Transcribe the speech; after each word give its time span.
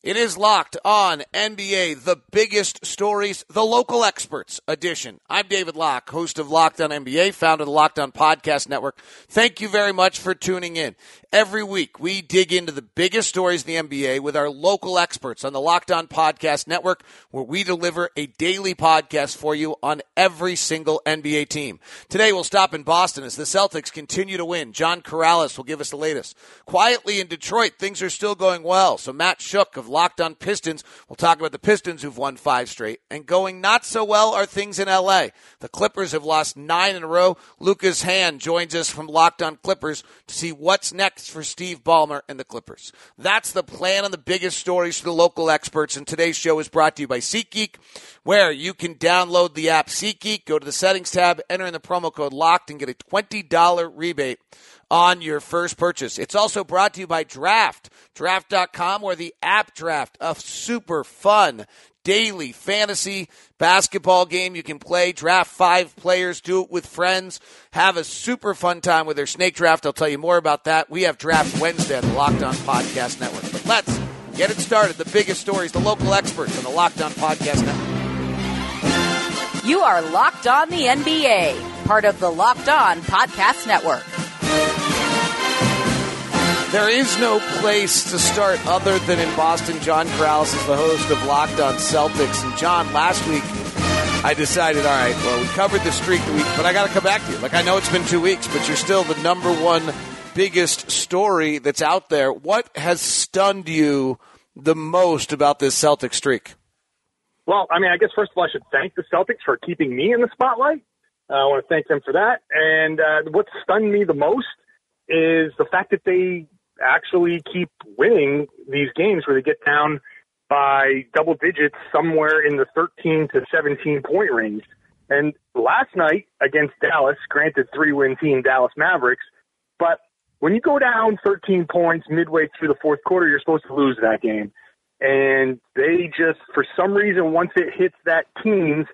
It 0.00 0.16
is 0.16 0.38
locked 0.38 0.76
on 0.84 1.24
NBA, 1.34 2.04
the 2.04 2.20
biggest 2.30 2.86
stories, 2.86 3.44
the 3.50 3.64
local 3.64 4.04
experts 4.04 4.60
edition. 4.68 5.18
I'm 5.28 5.48
David 5.48 5.74
Locke, 5.74 6.08
host 6.08 6.38
of 6.38 6.48
Locked 6.48 6.80
On 6.80 6.90
NBA, 6.90 7.34
founder 7.34 7.62
of 7.62 7.66
the 7.66 7.72
Locked 7.72 7.98
On 7.98 8.12
Podcast 8.12 8.68
Network. 8.68 9.00
Thank 9.26 9.60
you 9.60 9.68
very 9.68 9.92
much 9.92 10.20
for 10.20 10.36
tuning 10.36 10.76
in. 10.76 10.94
Every 11.32 11.64
week, 11.64 11.98
we 11.98 12.22
dig 12.22 12.52
into 12.52 12.72
the 12.72 12.80
biggest 12.80 13.28
stories 13.28 13.66
in 13.66 13.88
the 13.88 13.98
NBA 13.98 14.20
with 14.20 14.36
our 14.36 14.48
local 14.48 14.98
experts 14.98 15.44
on 15.44 15.52
the 15.52 15.60
Locked 15.60 15.90
On 15.90 16.06
Podcast 16.06 16.68
Network, 16.68 17.02
where 17.32 17.44
we 17.44 17.64
deliver 17.64 18.08
a 18.16 18.26
daily 18.26 18.76
podcast 18.76 19.36
for 19.36 19.54
you 19.54 19.76
on 19.82 20.00
every 20.16 20.54
single 20.54 21.02
NBA 21.04 21.48
team. 21.48 21.80
Today, 22.08 22.32
we'll 22.32 22.44
stop 22.44 22.72
in 22.72 22.84
Boston 22.84 23.24
as 23.24 23.34
the 23.34 23.42
Celtics 23.42 23.92
continue 23.92 24.36
to 24.36 24.44
win. 24.44 24.72
John 24.72 25.02
Karalis 25.02 25.56
will 25.56 25.64
give 25.64 25.80
us 25.80 25.90
the 25.90 25.96
latest. 25.96 26.36
Quietly 26.66 27.20
in 27.20 27.26
Detroit, 27.26 27.72
things 27.78 28.00
are 28.00 28.08
still 28.08 28.36
going 28.36 28.62
well. 28.62 28.96
So 28.96 29.12
Matt 29.12 29.40
Schoch 29.40 29.76
of 29.76 29.87
Locked 29.88 30.20
On 30.20 30.34
Pistons 30.34 30.84
We'll 31.08 31.16
talk 31.16 31.38
about 31.38 31.52
the 31.52 31.58
Pistons 31.58 32.02
who've 32.02 32.16
won 32.16 32.36
five 32.36 32.68
straight. 32.68 33.00
And 33.10 33.26
going 33.26 33.60
not 33.60 33.84
so 33.84 34.04
well 34.04 34.34
are 34.34 34.46
things 34.46 34.78
in 34.78 34.88
LA. 34.88 35.28
The 35.60 35.68
Clippers 35.68 36.12
have 36.12 36.24
lost 36.24 36.56
nine 36.56 36.96
in 36.96 37.02
a 37.02 37.06
row. 37.06 37.36
Lucas 37.58 38.02
Hahn 38.02 38.38
joins 38.38 38.74
us 38.74 38.90
from 38.90 39.06
Locked 39.06 39.42
On 39.42 39.56
Clippers 39.56 40.02
to 40.26 40.34
see 40.34 40.52
what's 40.52 40.92
next 40.92 41.30
for 41.30 41.42
Steve 41.42 41.82
Ballmer 41.82 42.22
and 42.28 42.38
the 42.38 42.44
Clippers. 42.44 42.92
That's 43.16 43.52
the 43.52 43.62
plan 43.62 44.04
on 44.04 44.10
the 44.10 44.18
biggest 44.18 44.58
stories 44.58 44.98
for 44.98 45.06
the 45.06 45.12
local 45.12 45.50
experts. 45.50 45.96
And 45.96 46.06
today's 46.06 46.36
show 46.36 46.58
is 46.58 46.68
brought 46.68 46.96
to 46.96 47.02
you 47.02 47.08
by 47.08 47.18
SeatGeek, 47.18 47.76
where 48.28 48.52
you 48.52 48.74
can 48.74 48.94
download 48.94 49.54
the 49.54 49.70
app 49.70 49.86
SeatGeek, 49.86 50.44
go 50.44 50.58
to 50.58 50.66
the 50.66 50.70
settings 50.70 51.10
tab, 51.10 51.40
enter 51.48 51.64
in 51.64 51.72
the 51.72 51.80
promo 51.80 52.12
code 52.12 52.34
LOCKED, 52.34 52.68
and 52.68 52.78
get 52.78 52.90
a 52.90 52.92
$20 52.92 53.90
rebate 53.94 54.38
on 54.90 55.22
your 55.22 55.40
first 55.40 55.78
purchase. 55.78 56.18
It's 56.18 56.34
also 56.34 56.62
brought 56.62 56.92
to 56.92 57.00
you 57.00 57.06
by 57.06 57.24
Draft, 57.24 57.88
draft.com, 58.14 59.00
where 59.00 59.16
the 59.16 59.34
app 59.42 59.74
draft, 59.74 60.18
a 60.20 60.34
super 60.34 61.04
fun 61.04 61.64
daily 62.04 62.52
fantasy 62.52 63.30
basketball 63.56 64.26
game 64.26 64.54
you 64.54 64.62
can 64.62 64.78
play. 64.78 65.12
Draft 65.12 65.50
five 65.50 65.96
players, 65.96 66.42
do 66.42 66.64
it 66.64 66.70
with 66.70 66.84
friends, 66.84 67.40
have 67.70 67.96
a 67.96 68.04
super 68.04 68.52
fun 68.52 68.82
time 68.82 69.06
with 69.06 69.16
their 69.16 69.24
snake 69.24 69.54
draft. 69.54 69.86
I'll 69.86 69.94
tell 69.94 70.06
you 70.06 70.18
more 70.18 70.36
about 70.36 70.64
that. 70.64 70.90
We 70.90 71.04
have 71.04 71.16
Draft 71.16 71.62
Wednesday 71.62 71.96
on 71.96 72.06
the 72.06 72.12
Locked 72.12 72.42
On 72.42 72.52
Podcast 72.52 73.20
Network. 73.22 73.50
But 73.50 73.64
let's 73.64 73.98
get 74.36 74.50
it 74.50 74.58
started. 74.58 74.96
The 74.96 75.10
biggest 75.10 75.40
stories, 75.40 75.72
the 75.72 75.80
local 75.80 76.12
experts 76.12 76.58
on 76.58 76.64
the 76.64 76.76
Locked 76.76 77.00
On 77.00 77.10
Podcast 77.12 77.64
Network. 77.64 77.87
You 79.68 79.80
are 79.80 80.00
Locked 80.00 80.46
On 80.46 80.70
the 80.70 80.86
NBA, 80.86 81.84
part 81.84 82.06
of 82.06 82.18
the 82.20 82.30
Locked 82.30 82.70
On 82.70 83.02
Podcast 83.02 83.66
Network. 83.66 84.02
There 86.72 86.88
is 86.88 87.20
no 87.20 87.38
place 87.60 88.10
to 88.10 88.18
start 88.18 88.66
other 88.66 88.98
than 89.00 89.18
in 89.18 89.36
Boston. 89.36 89.78
John 89.80 90.06
Karalis 90.06 90.54
is 90.54 90.66
the 90.66 90.74
host 90.74 91.10
of 91.10 91.22
Locked 91.26 91.60
On 91.60 91.74
Celtics. 91.74 92.42
And 92.48 92.56
John, 92.56 92.90
last 92.94 93.28
week 93.28 93.42
I 94.24 94.32
decided, 94.34 94.86
all 94.86 95.02
right, 95.02 95.14
well, 95.16 95.38
we 95.38 95.46
covered 95.48 95.82
the 95.82 95.92
streak 95.92 96.24
the 96.24 96.32
week, 96.32 96.46
but 96.56 96.64
I 96.64 96.72
got 96.72 96.86
to 96.86 96.92
come 96.94 97.04
back 97.04 97.22
to 97.26 97.32
you. 97.32 97.38
Like, 97.40 97.52
I 97.52 97.60
know 97.60 97.76
it's 97.76 97.92
been 97.92 98.06
two 98.06 98.22
weeks, 98.22 98.48
but 98.48 98.66
you're 98.68 98.76
still 98.78 99.04
the 99.04 99.22
number 99.22 99.52
one 99.52 99.92
biggest 100.34 100.90
story 100.90 101.58
that's 101.58 101.82
out 101.82 102.08
there. 102.08 102.32
What 102.32 102.74
has 102.74 103.02
stunned 103.02 103.68
you 103.68 104.18
the 104.56 104.74
most 104.74 105.34
about 105.34 105.58
this 105.58 105.74
Celtic 105.74 106.14
streak? 106.14 106.54
Well, 107.48 107.66
I 107.70 107.78
mean, 107.78 107.90
I 107.90 107.96
guess 107.96 108.10
first 108.14 108.32
of 108.32 108.36
all, 108.36 108.44
I 108.44 108.50
should 108.52 108.62
thank 108.70 108.94
the 108.94 109.04
Celtics 109.10 109.40
for 109.42 109.56
keeping 109.56 109.96
me 109.96 110.12
in 110.12 110.20
the 110.20 110.28
spotlight. 110.34 110.82
Uh, 111.30 111.32
I 111.32 111.44
want 111.46 111.64
to 111.64 111.68
thank 111.74 111.88
them 111.88 112.00
for 112.04 112.12
that. 112.12 112.42
And 112.50 113.00
uh, 113.00 113.30
what 113.30 113.46
stunned 113.62 113.90
me 113.90 114.04
the 114.04 114.12
most 114.12 114.46
is 115.08 115.50
the 115.56 115.64
fact 115.70 115.92
that 115.92 116.02
they 116.04 116.46
actually 116.84 117.40
keep 117.50 117.70
winning 117.96 118.48
these 118.70 118.88
games 118.94 119.26
where 119.26 119.34
they 119.34 119.42
get 119.42 119.64
down 119.64 119.98
by 120.50 121.06
double 121.14 121.36
digits 121.40 121.74
somewhere 121.90 122.46
in 122.46 122.58
the 122.58 122.66
13 122.74 123.28
to 123.32 123.40
17 123.50 124.02
point 124.02 124.30
range. 124.30 124.64
And 125.08 125.32
last 125.54 125.96
night 125.96 126.26
against 126.42 126.74
Dallas, 126.82 127.16
granted 127.30 127.68
three 127.74 127.92
win 127.92 128.16
team 128.20 128.42
Dallas 128.42 128.72
Mavericks, 128.76 129.24
but 129.78 130.00
when 130.40 130.54
you 130.54 130.60
go 130.60 130.78
down 130.78 131.18
13 131.24 131.66
points 131.70 132.06
midway 132.10 132.48
through 132.58 132.68
the 132.68 132.78
fourth 132.82 133.00
quarter, 133.06 133.26
you're 133.26 133.40
supposed 133.40 133.64
to 133.68 133.74
lose 133.74 133.96
that 134.02 134.20
game. 134.20 134.52
And 135.00 135.60
they 135.76 136.08
just, 136.08 136.40
for 136.54 136.66
some 136.76 136.92
reason, 136.92 137.32
once 137.32 137.50
it 137.56 137.72
hits 137.76 137.94
that 138.04 138.26
teens, 138.42 138.86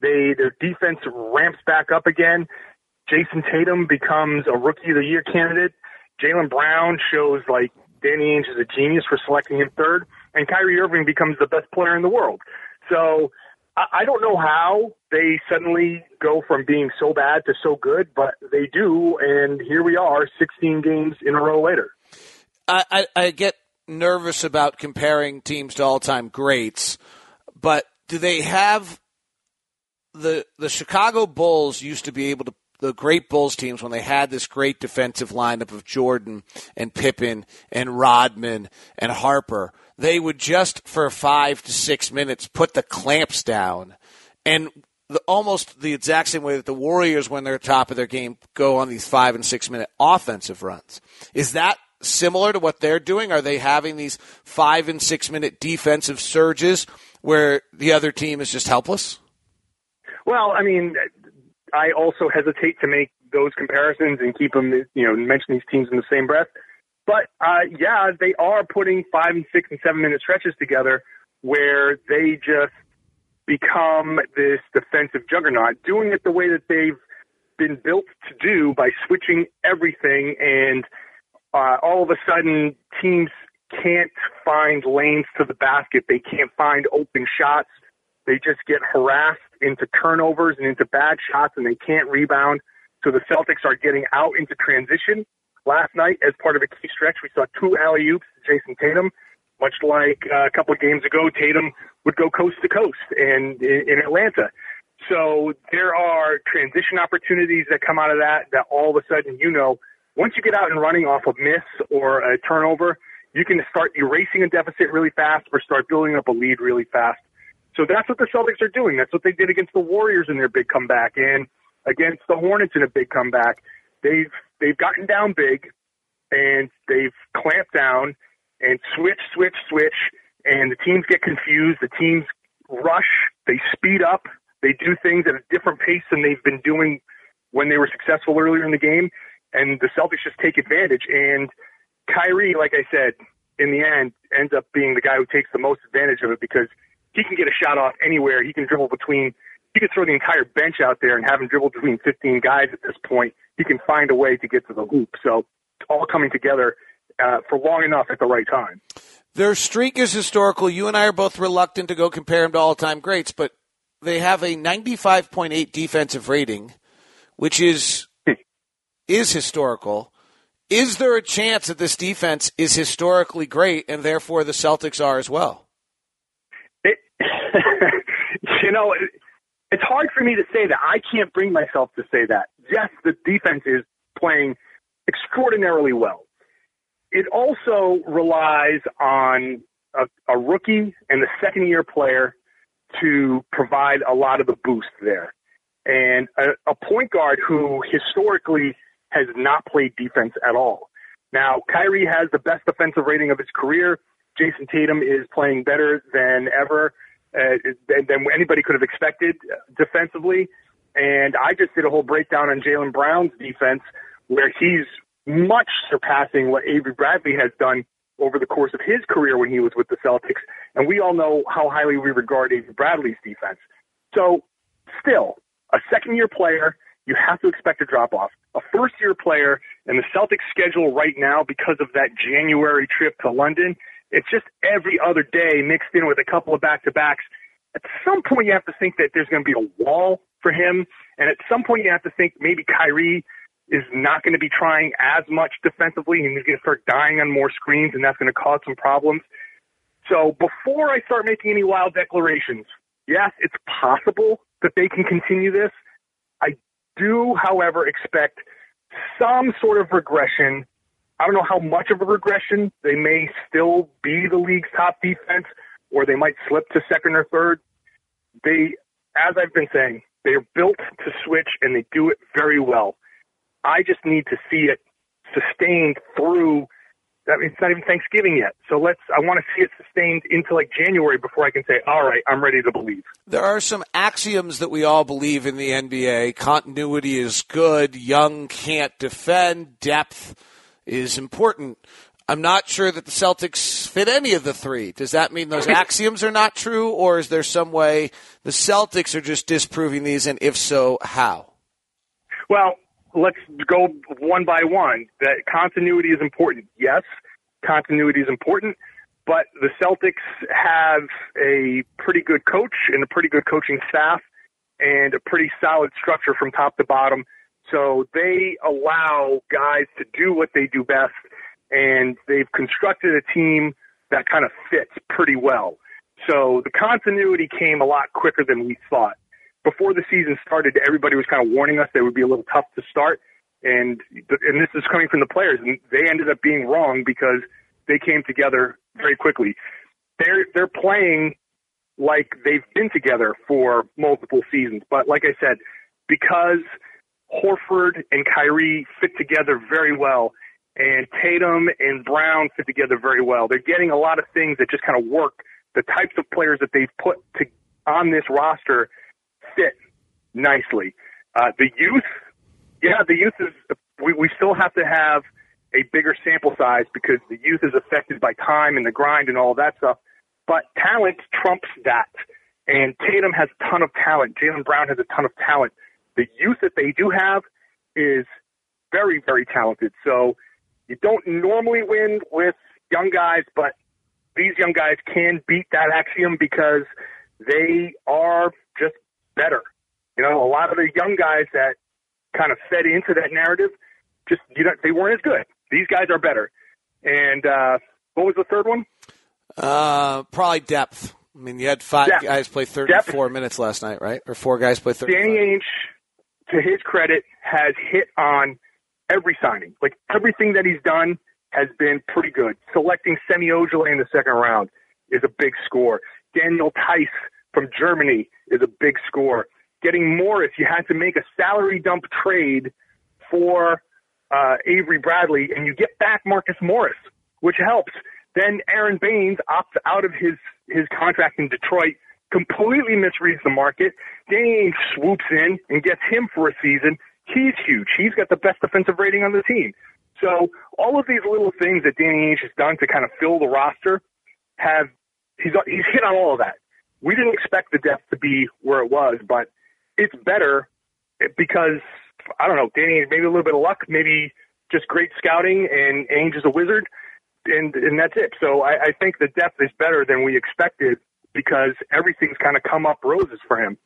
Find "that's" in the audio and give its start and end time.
117.88-118.08, 118.98-119.12, 248.04-248.18, 457.98-458.14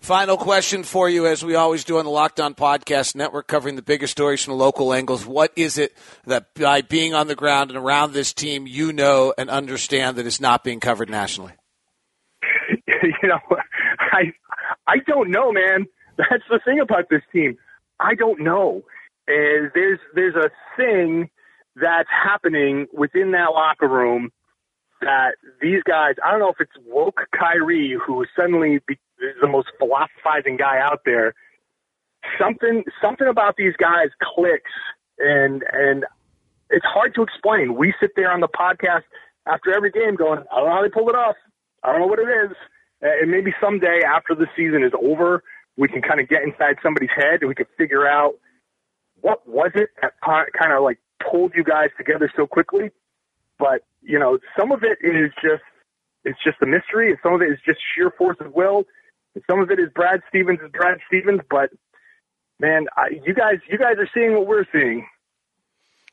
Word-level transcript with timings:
Final 0.00 0.38
question 0.38 0.82
for 0.82 1.10
you, 1.10 1.26
as 1.26 1.44
we 1.44 1.54
always 1.56 1.84
do 1.84 1.98
on 1.98 2.06
the 2.06 2.10
Locked 2.10 2.40
On 2.40 2.54
Podcast 2.54 3.14
Network, 3.14 3.46
covering 3.46 3.76
the 3.76 3.82
biggest 3.82 4.12
stories 4.12 4.42
from 4.42 4.54
local 4.54 4.94
angles. 4.94 5.26
What 5.26 5.52
is 5.56 5.76
it 5.76 5.94
that 6.24 6.54
by 6.54 6.80
being 6.80 7.12
on 7.12 7.26
the 7.26 7.34
ground 7.34 7.70
and 7.70 7.78
around 7.78 8.12
this 8.12 8.32
team, 8.32 8.66
you 8.66 8.94
know 8.94 9.34
and 9.36 9.50
understand 9.50 10.16
that 10.16 10.26
is 10.26 10.40
not 10.40 10.64
being 10.64 10.80
covered 10.80 11.10
nationally? 11.10 11.52
you 13.22 13.28
know, 13.28 13.40
I 13.98 14.32
I 14.86 14.96
don't 15.06 15.30
know, 15.30 15.52
man. 15.52 15.86
That's 16.16 16.44
the 16.48 16.60
thing 16.64 16.80
about 16.80 17.08
this 17.10 17.22
team. 17.32 17.56
I 18.00 18.14
don't 18.14 18.40
know. 18.40 18.82
Is 19.28 19.70
there's 19.74 19.98
there's 20.14 20.34
a 20.34 20.50
thing 20.76 21.30
that's 21.76 22.08
happening 22.10 22.86
within 22.92 23.32
that 23.32 23.50
locker 23.52 23.88
room 23.88 24.30
that 25.00 25.36
these 25.60 25.82
guys. 25.84 26.14
I 26.24 26.30
don't 26.30 26.40
know 26.40 26.50
if 26.50 26.60
it's 26.60 26.72
woke 26.86 27.20
Kyrie 27.38 27.96
who 28.04 28.24
suddenly 28.36 28.80
be, 28.86 28.94
is 28.94 29.36
the 29.40 29.48
most 29.48 29.68
philosophizing 29.78 30.56
guy 30.56 30.78
out 30.78 31.00
there. 31.04 31.34
Something 32.40 32.84
something 33.02 33.26
about 33.26 33.56
these 33.56 33.74
guys 33.78 34.08
clicks, 34.34 34.70
and 35.18 35.62
and 35.72 36.04
it's 36.70 36.86
hard 36.86 37.14
to 37.16 37.22
explain. 37.22 37.76
We 37.76 37.94
sit 38.00 38.10
there 38.16 38.32
on 38.32 38.40
the 38.40 38.48
podcast 38.48 39.02
after 39.46 39.74
every 39.74 39.90
game 39.90 40.16
going, 40.16 40.40
I 40.50 40.56
don't 40.56 40.68
know 40.68 40.74
how 40.74 40.82
they 40.82 40.88
pulled 40.88 41.10
it 41.10 41.14
off. 41.14 41.36
I 41.82 41.92
don't 41.92 42.00
know 42.00 42.06
what 42.06 42.18
it 42.18 42.28
is. 42.28 42.56
Uh, 43.04 43.08
and 43.20 43.30
maybe 43.30 43.52
someday 43.60 44.00
after 44.06 44.34
the 44.34 44.46
season 44.56 44.82
is 44.82 44.92
over, 45.00 45.42
we 45.76 45.88
can 45.88 46.00
kind 46.00 46.20
of 46.20 46.28
get 46.28 46.42
inside 46.42 46.76
somebody's 46.82 47.10
head 47.14 47.40
and 47.40 47.48
we 47.48 47.54
can 47.54 47.66
figure 47.76 48.06
out 48.06 48.34
what 49.20 49.46
was 49.46 49.70
it 49.74 49.90
that 50.00 50.12
kind 50.22 50.72
of 50.72 50.82
like 50.82 50.98
pulled 51.30 51.52
you 51.54 51.64
guys 51.64 51.88
together 51.96 52.30
so 52.36 52.46
quickly. 52.46 52.90
But 53.58 53.82
you 54.02 54.18
know, 54.18 54.38
some 54.58 54.72
of 54.72 54.82
it 54.82 54.98
is 55.02 55.32
just 55.42 55.62
it's 56.24 56.38
just 56.42 56.56
a 56.62 56.66
mystery, 56.66 57.10
and 57.10 57.18
some 57.22 57.34
of 57.34 57.42
it 57.42 57.50
is 57.50 57.58
just 57.64 57.78
sheer 57.94 58.10
force 58.16 58.36
of 58.40 58.54
will, 58.54 58.84
and 59.34 59.44
some 59.50 59.60
of 59.60 59.70
it 59.70 59.78
is 59.78 59.88
Brad 59.94 60.20
Stevens 60.28 60.60
is 60.64 60.70
Brad 60.72 60.98
Stevens. 61.06 61.40
But 61.50 61.70
man, 62.58 62.86
I, 62.96 63.08
you 63.24 63.34
guys, 63.34 63.58
you 63.70 63.78
guys 63.78 63.96
are 63.98 64.08
seeing 64.14 64.34
what 64.34 64.46
we're 64.46 64.66
seeing. 64.72 65.06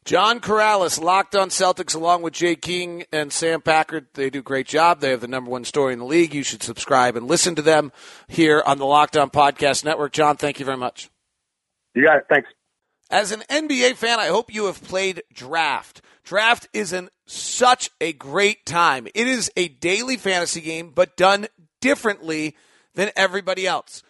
John 0.04 0.40
Karalis, 0.40 1.02
Locked 1.02 1.36
on 1.36 1.50
Celtics, 1.50 1.94
along 1.94 2.24
with 2.24 2.34
Jay 2.34 2.56
King 2.56 3.04
and 3.12 3.32
Sam 3.32 3.62
Packard. 3.62 4.08
They 4.14 4.32
do 4.32 4.40
a 4.40 4.44
great 4.44 4.68
job. 4.68 5.00
They 5.00 5.12
have 5.12 5.22
the 5.22 5.28
number 5.28 5.52
one 5.52 5.64
story 5.64 5.94
in 5.94 6.00
the 6.00 6.06
league. 6.06 6.34
You 6.34 6.44
should 6.44 6.64
subscribe 6.64 7.16
and 7.16 7.28
listen 7.28 7.54
to 7.56 7.62
them 7.62 7.92
here 8.28 8.64
on 8.66 8.80
the 8.80 8.86
Locked 8.86 9.16
On 9.16 9.30
Podcast 9.30 9.86
Network. 9.86 10.12
John, 10.12 10.38
thank 10.38 10.60
you 10.60 10.66
very 10.66 10.78
much. 10.78 11.10
You 11.94 12.04
got 12.04 12.18
it. 12.18 12.24
Thanks. 12.30 12.50
As 13.12 13.32
an 13.32 13.44
NBA 13.50 13.96
fan, 13.96 14.20
I 14.20 14.28
hope 14.28 14.54
you 14.54 14.66
have 14.66 14.84
played 14.84 15.22
Draft. 15.34 16.02
Draft 16.24 16.68
is 16.74 16.94
in 16.94 17.10
such 17.26 17.92
a 18.00 18.14
great 18.14 18.66
time. 18.66 19.08
It 19.14 19.28
is 19.28 19.52
a 19.56 19.68
daily 19.68 20.18
fantasy 20.18 20.62
game, 20.62 20.92
but 20.96 21.18
done 21.18 21.48
differently 21.80 22.56
than 22.96 23.12
everybody 23.16 23.68
else. 23.68 24.02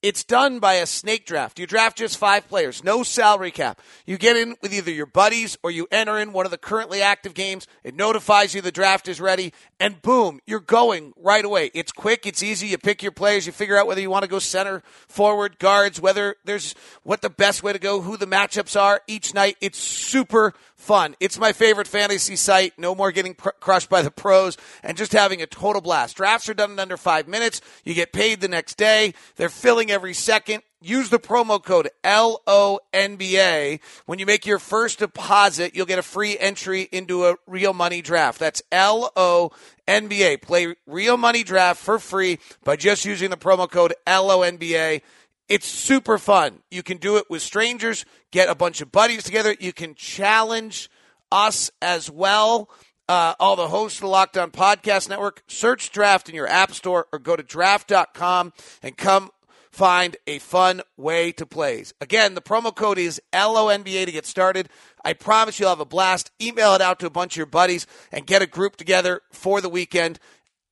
It's 0.00 0.22
done 0.22 0.60
by 0.60 0.74
a 0.74 0.86
snake 0.86 1.26
draft. 1.26 1.58
You 1.58 1.66
draft 1.66 1.98
just 1.98 2.18
five 2.18 2.48
players, 2.48 2.84
no 2.84 3.02
salary 3.02 3.50
cap. 3.50 3.80
You 4.06 4.16
get 4.16 4.36
in 4.36 4.54
with 4.62 4.72
either 4.72 4.92
your 4.92 5.06
buddies 5.06 5.58
or 5.64 5.72
you 5.72 5.88
enter 5.90 6.18
in 6.18 6.32
one 6.32 6.44
of 6.44 6.52
the 6.52 6.58
currently 6.58 7.02
active 7.02 7.34
games. 7.34 7.66
It 7.82 7.96
notifies 7.96 8.54
you 8.54 8.60
the 8.60 8.70
draft 8.70 9.08
is 9.08 9.20
ready, 9.20 9.52
and 9.80 10.00
boom, 10.00 10.38
you're 10.46 10.60
going 10.60 11.14
right 11.16 11.44
away. 11.44 11.72
It's 11.74 11.90
quick, 11.90 12.26
it's 12.26 12.44
easy. 12.44 12.68
You 12.68 12.78
pick 12.78 13.02
your 13.02 13.10
players, 13.10 13.44
you 13.44 13.52
figure 13.52 13.76
out 13.76 13.88
whether 13.88 14.00
you 14.00 14.08
want 14.08 14.22
to 14.22 14.30
go 14.30 14.38
center, 14.38 14.84
forward, 15.08 15.58
guards, 15.58 16.00
whether 16.00 16.36
there's 16.44 16.76
what 17.02 17.20
the 17.20 17.30
best 17.30 17.64
way 17.64 17.72
to 17.72 17.80
go, 17.80 18.00
who 18.00 18.16
the 18.16 18.26
matchups 18.26 18.80
are 18.80 19.00
each 19.08 19.34
night. 19.34 19.56
It's 19.60 19.78
super 19.78 20.54
fun. 20.78 21.16
It's 21.20 21.38
my 21.38 21.52
favorite 21.52 21.88
fantasy 21.88 22.36
site. 22.36 22.78
No 22.78 22.94
more 22.94 23.12
getting 23.12 23.34
pr- 23.34 23.50
crushed 23.60 23.90
by 23.90 24.00
the 24.00 24.10
pros 24.10 24.56
and 24.82 24.96
just 24.96 25.12
having 25.12 25.42
a 25.42 25.46
total 25.46 25.82
blast. 25.82 26.16
Drafts 26.16 26.48
are 26.48 26.54
done 26.54 26.70
in 26.70 26.78
under 26.78 26.96
five 26.96 27.28
minutes. 27.28 27.60
You 27.84 27.94
get 27.94 28.12
paid 28.12 28.40
the 28.40 28.48
next 28.48 28.78
day. 28.78 29.12
They're 29.36 29.48
filling 29.48 29.90
every 29.90 30.14
second. 30.14 30.62
Use 30.80 31.10
the 31.10 31.18
promo 31.18 31.62
code 31.62 31.90
LONBA. 32.04 33.80
When 34.06 34.18
you 34.20 34.26
make 34.26 34.46
your 34.46 34.60
first 34.60 35.00
deposit, 35.00 35.74
you'll 35.74 35.86
get 35.86 35.98
a 35.98 36.04
free 36.04 36.38
entry 36.38 36.88
into 36.92 37.26
a 37.26 37.34
real 37.48 37.74
money 37.74 38.00
draft. 38.00 38.38
That's 38.38 38.62
LONBA. 38.70 40.40
Play 40.40 40.76
real 40.86 41.16
money 41.16 41.42
draft 41.42 41.82
for 41.82 41.98
free 41.98 42.38
by 42.62 42.76
just 42.76 43.04
using 43.04 43.30
the 43.30 43.36
promo 43.36 43.68
code 43.68 43.92
LONBA. 44.06 45.02
It's 45.48 45.66
super 45.66 46.18
fun. 46.18 46.60
You 46.70 46.82
can 46.82 46.98
do 46.98 47.16
it 47.16 47.24
with 47.30 47.42
strangers, 47.42 48.04
get 48.30 48.48
a 48.48 48.54
bunch 48.54 48.80
of 48.80 48.92
buddies 48.92 49.24
together. 49.24 49.56
You 49.58 49.72
can 49.72 49.94
challenge 49.94 50.90
us 51.32 51.70
as 51.80 52.10
well. 52.10 52.68
Uh, 53.08 53.34
all 53.40 53.56
the 53.56 53.68
hosts 53.68 53.98
of 53.98 54.02
the 54.02 54.08
Locked 54.08 54.36
On 54.36 54.50
Podcast 54.50 55.08
Network. 55.08 55.42
Search 55.46 55.90
Draft 55.90 56.28
in 56.28 56.34
your 56.34 56.46
app 56.46 56.72
store 56.72 57.06
or 57.10 57.18
go 57.18 57.36
to 57.36 57.42
draft.com 57.42 58.52
and 58.82 58.98
come 58.98 59.30
find 59.70 60.16
a 60.26 60.38
fun 60.40 60.82
way 60.98 61.32
to 61.32 61.46
play. 61.46 61.84
Again, 62.00 62.34
the 62.34 62.42
promo 62.42 62.74
code 62.74 62.98
is 62.98 63.20
LONBA 63.32 64.04
to 64.04 64.12
get 64.12 64.26
started. 64.26 64.68
I 65.04 65.14
promise 65.14 65.58
you'll 65.58 65.68
have 65.70 65.80
a 65.80 65.86
blast. 65.86 66.30
Email 66.42 66.74
it 66.74 66.82
out 66.82 66.98
to 67.00 67.06
a 67.06 67.10
bunch 67.10 67.34
of 67.34 67.38
your 67.38 67.46
buddies 67.46 67.86
and 68.12 68.26
get 68.26 68.42
a 68.42 68.46
group 68.46 68.76
together 68.76 69.22
for 69.30 69.60
the 69.60 69.68
weekend. 69.68 70.18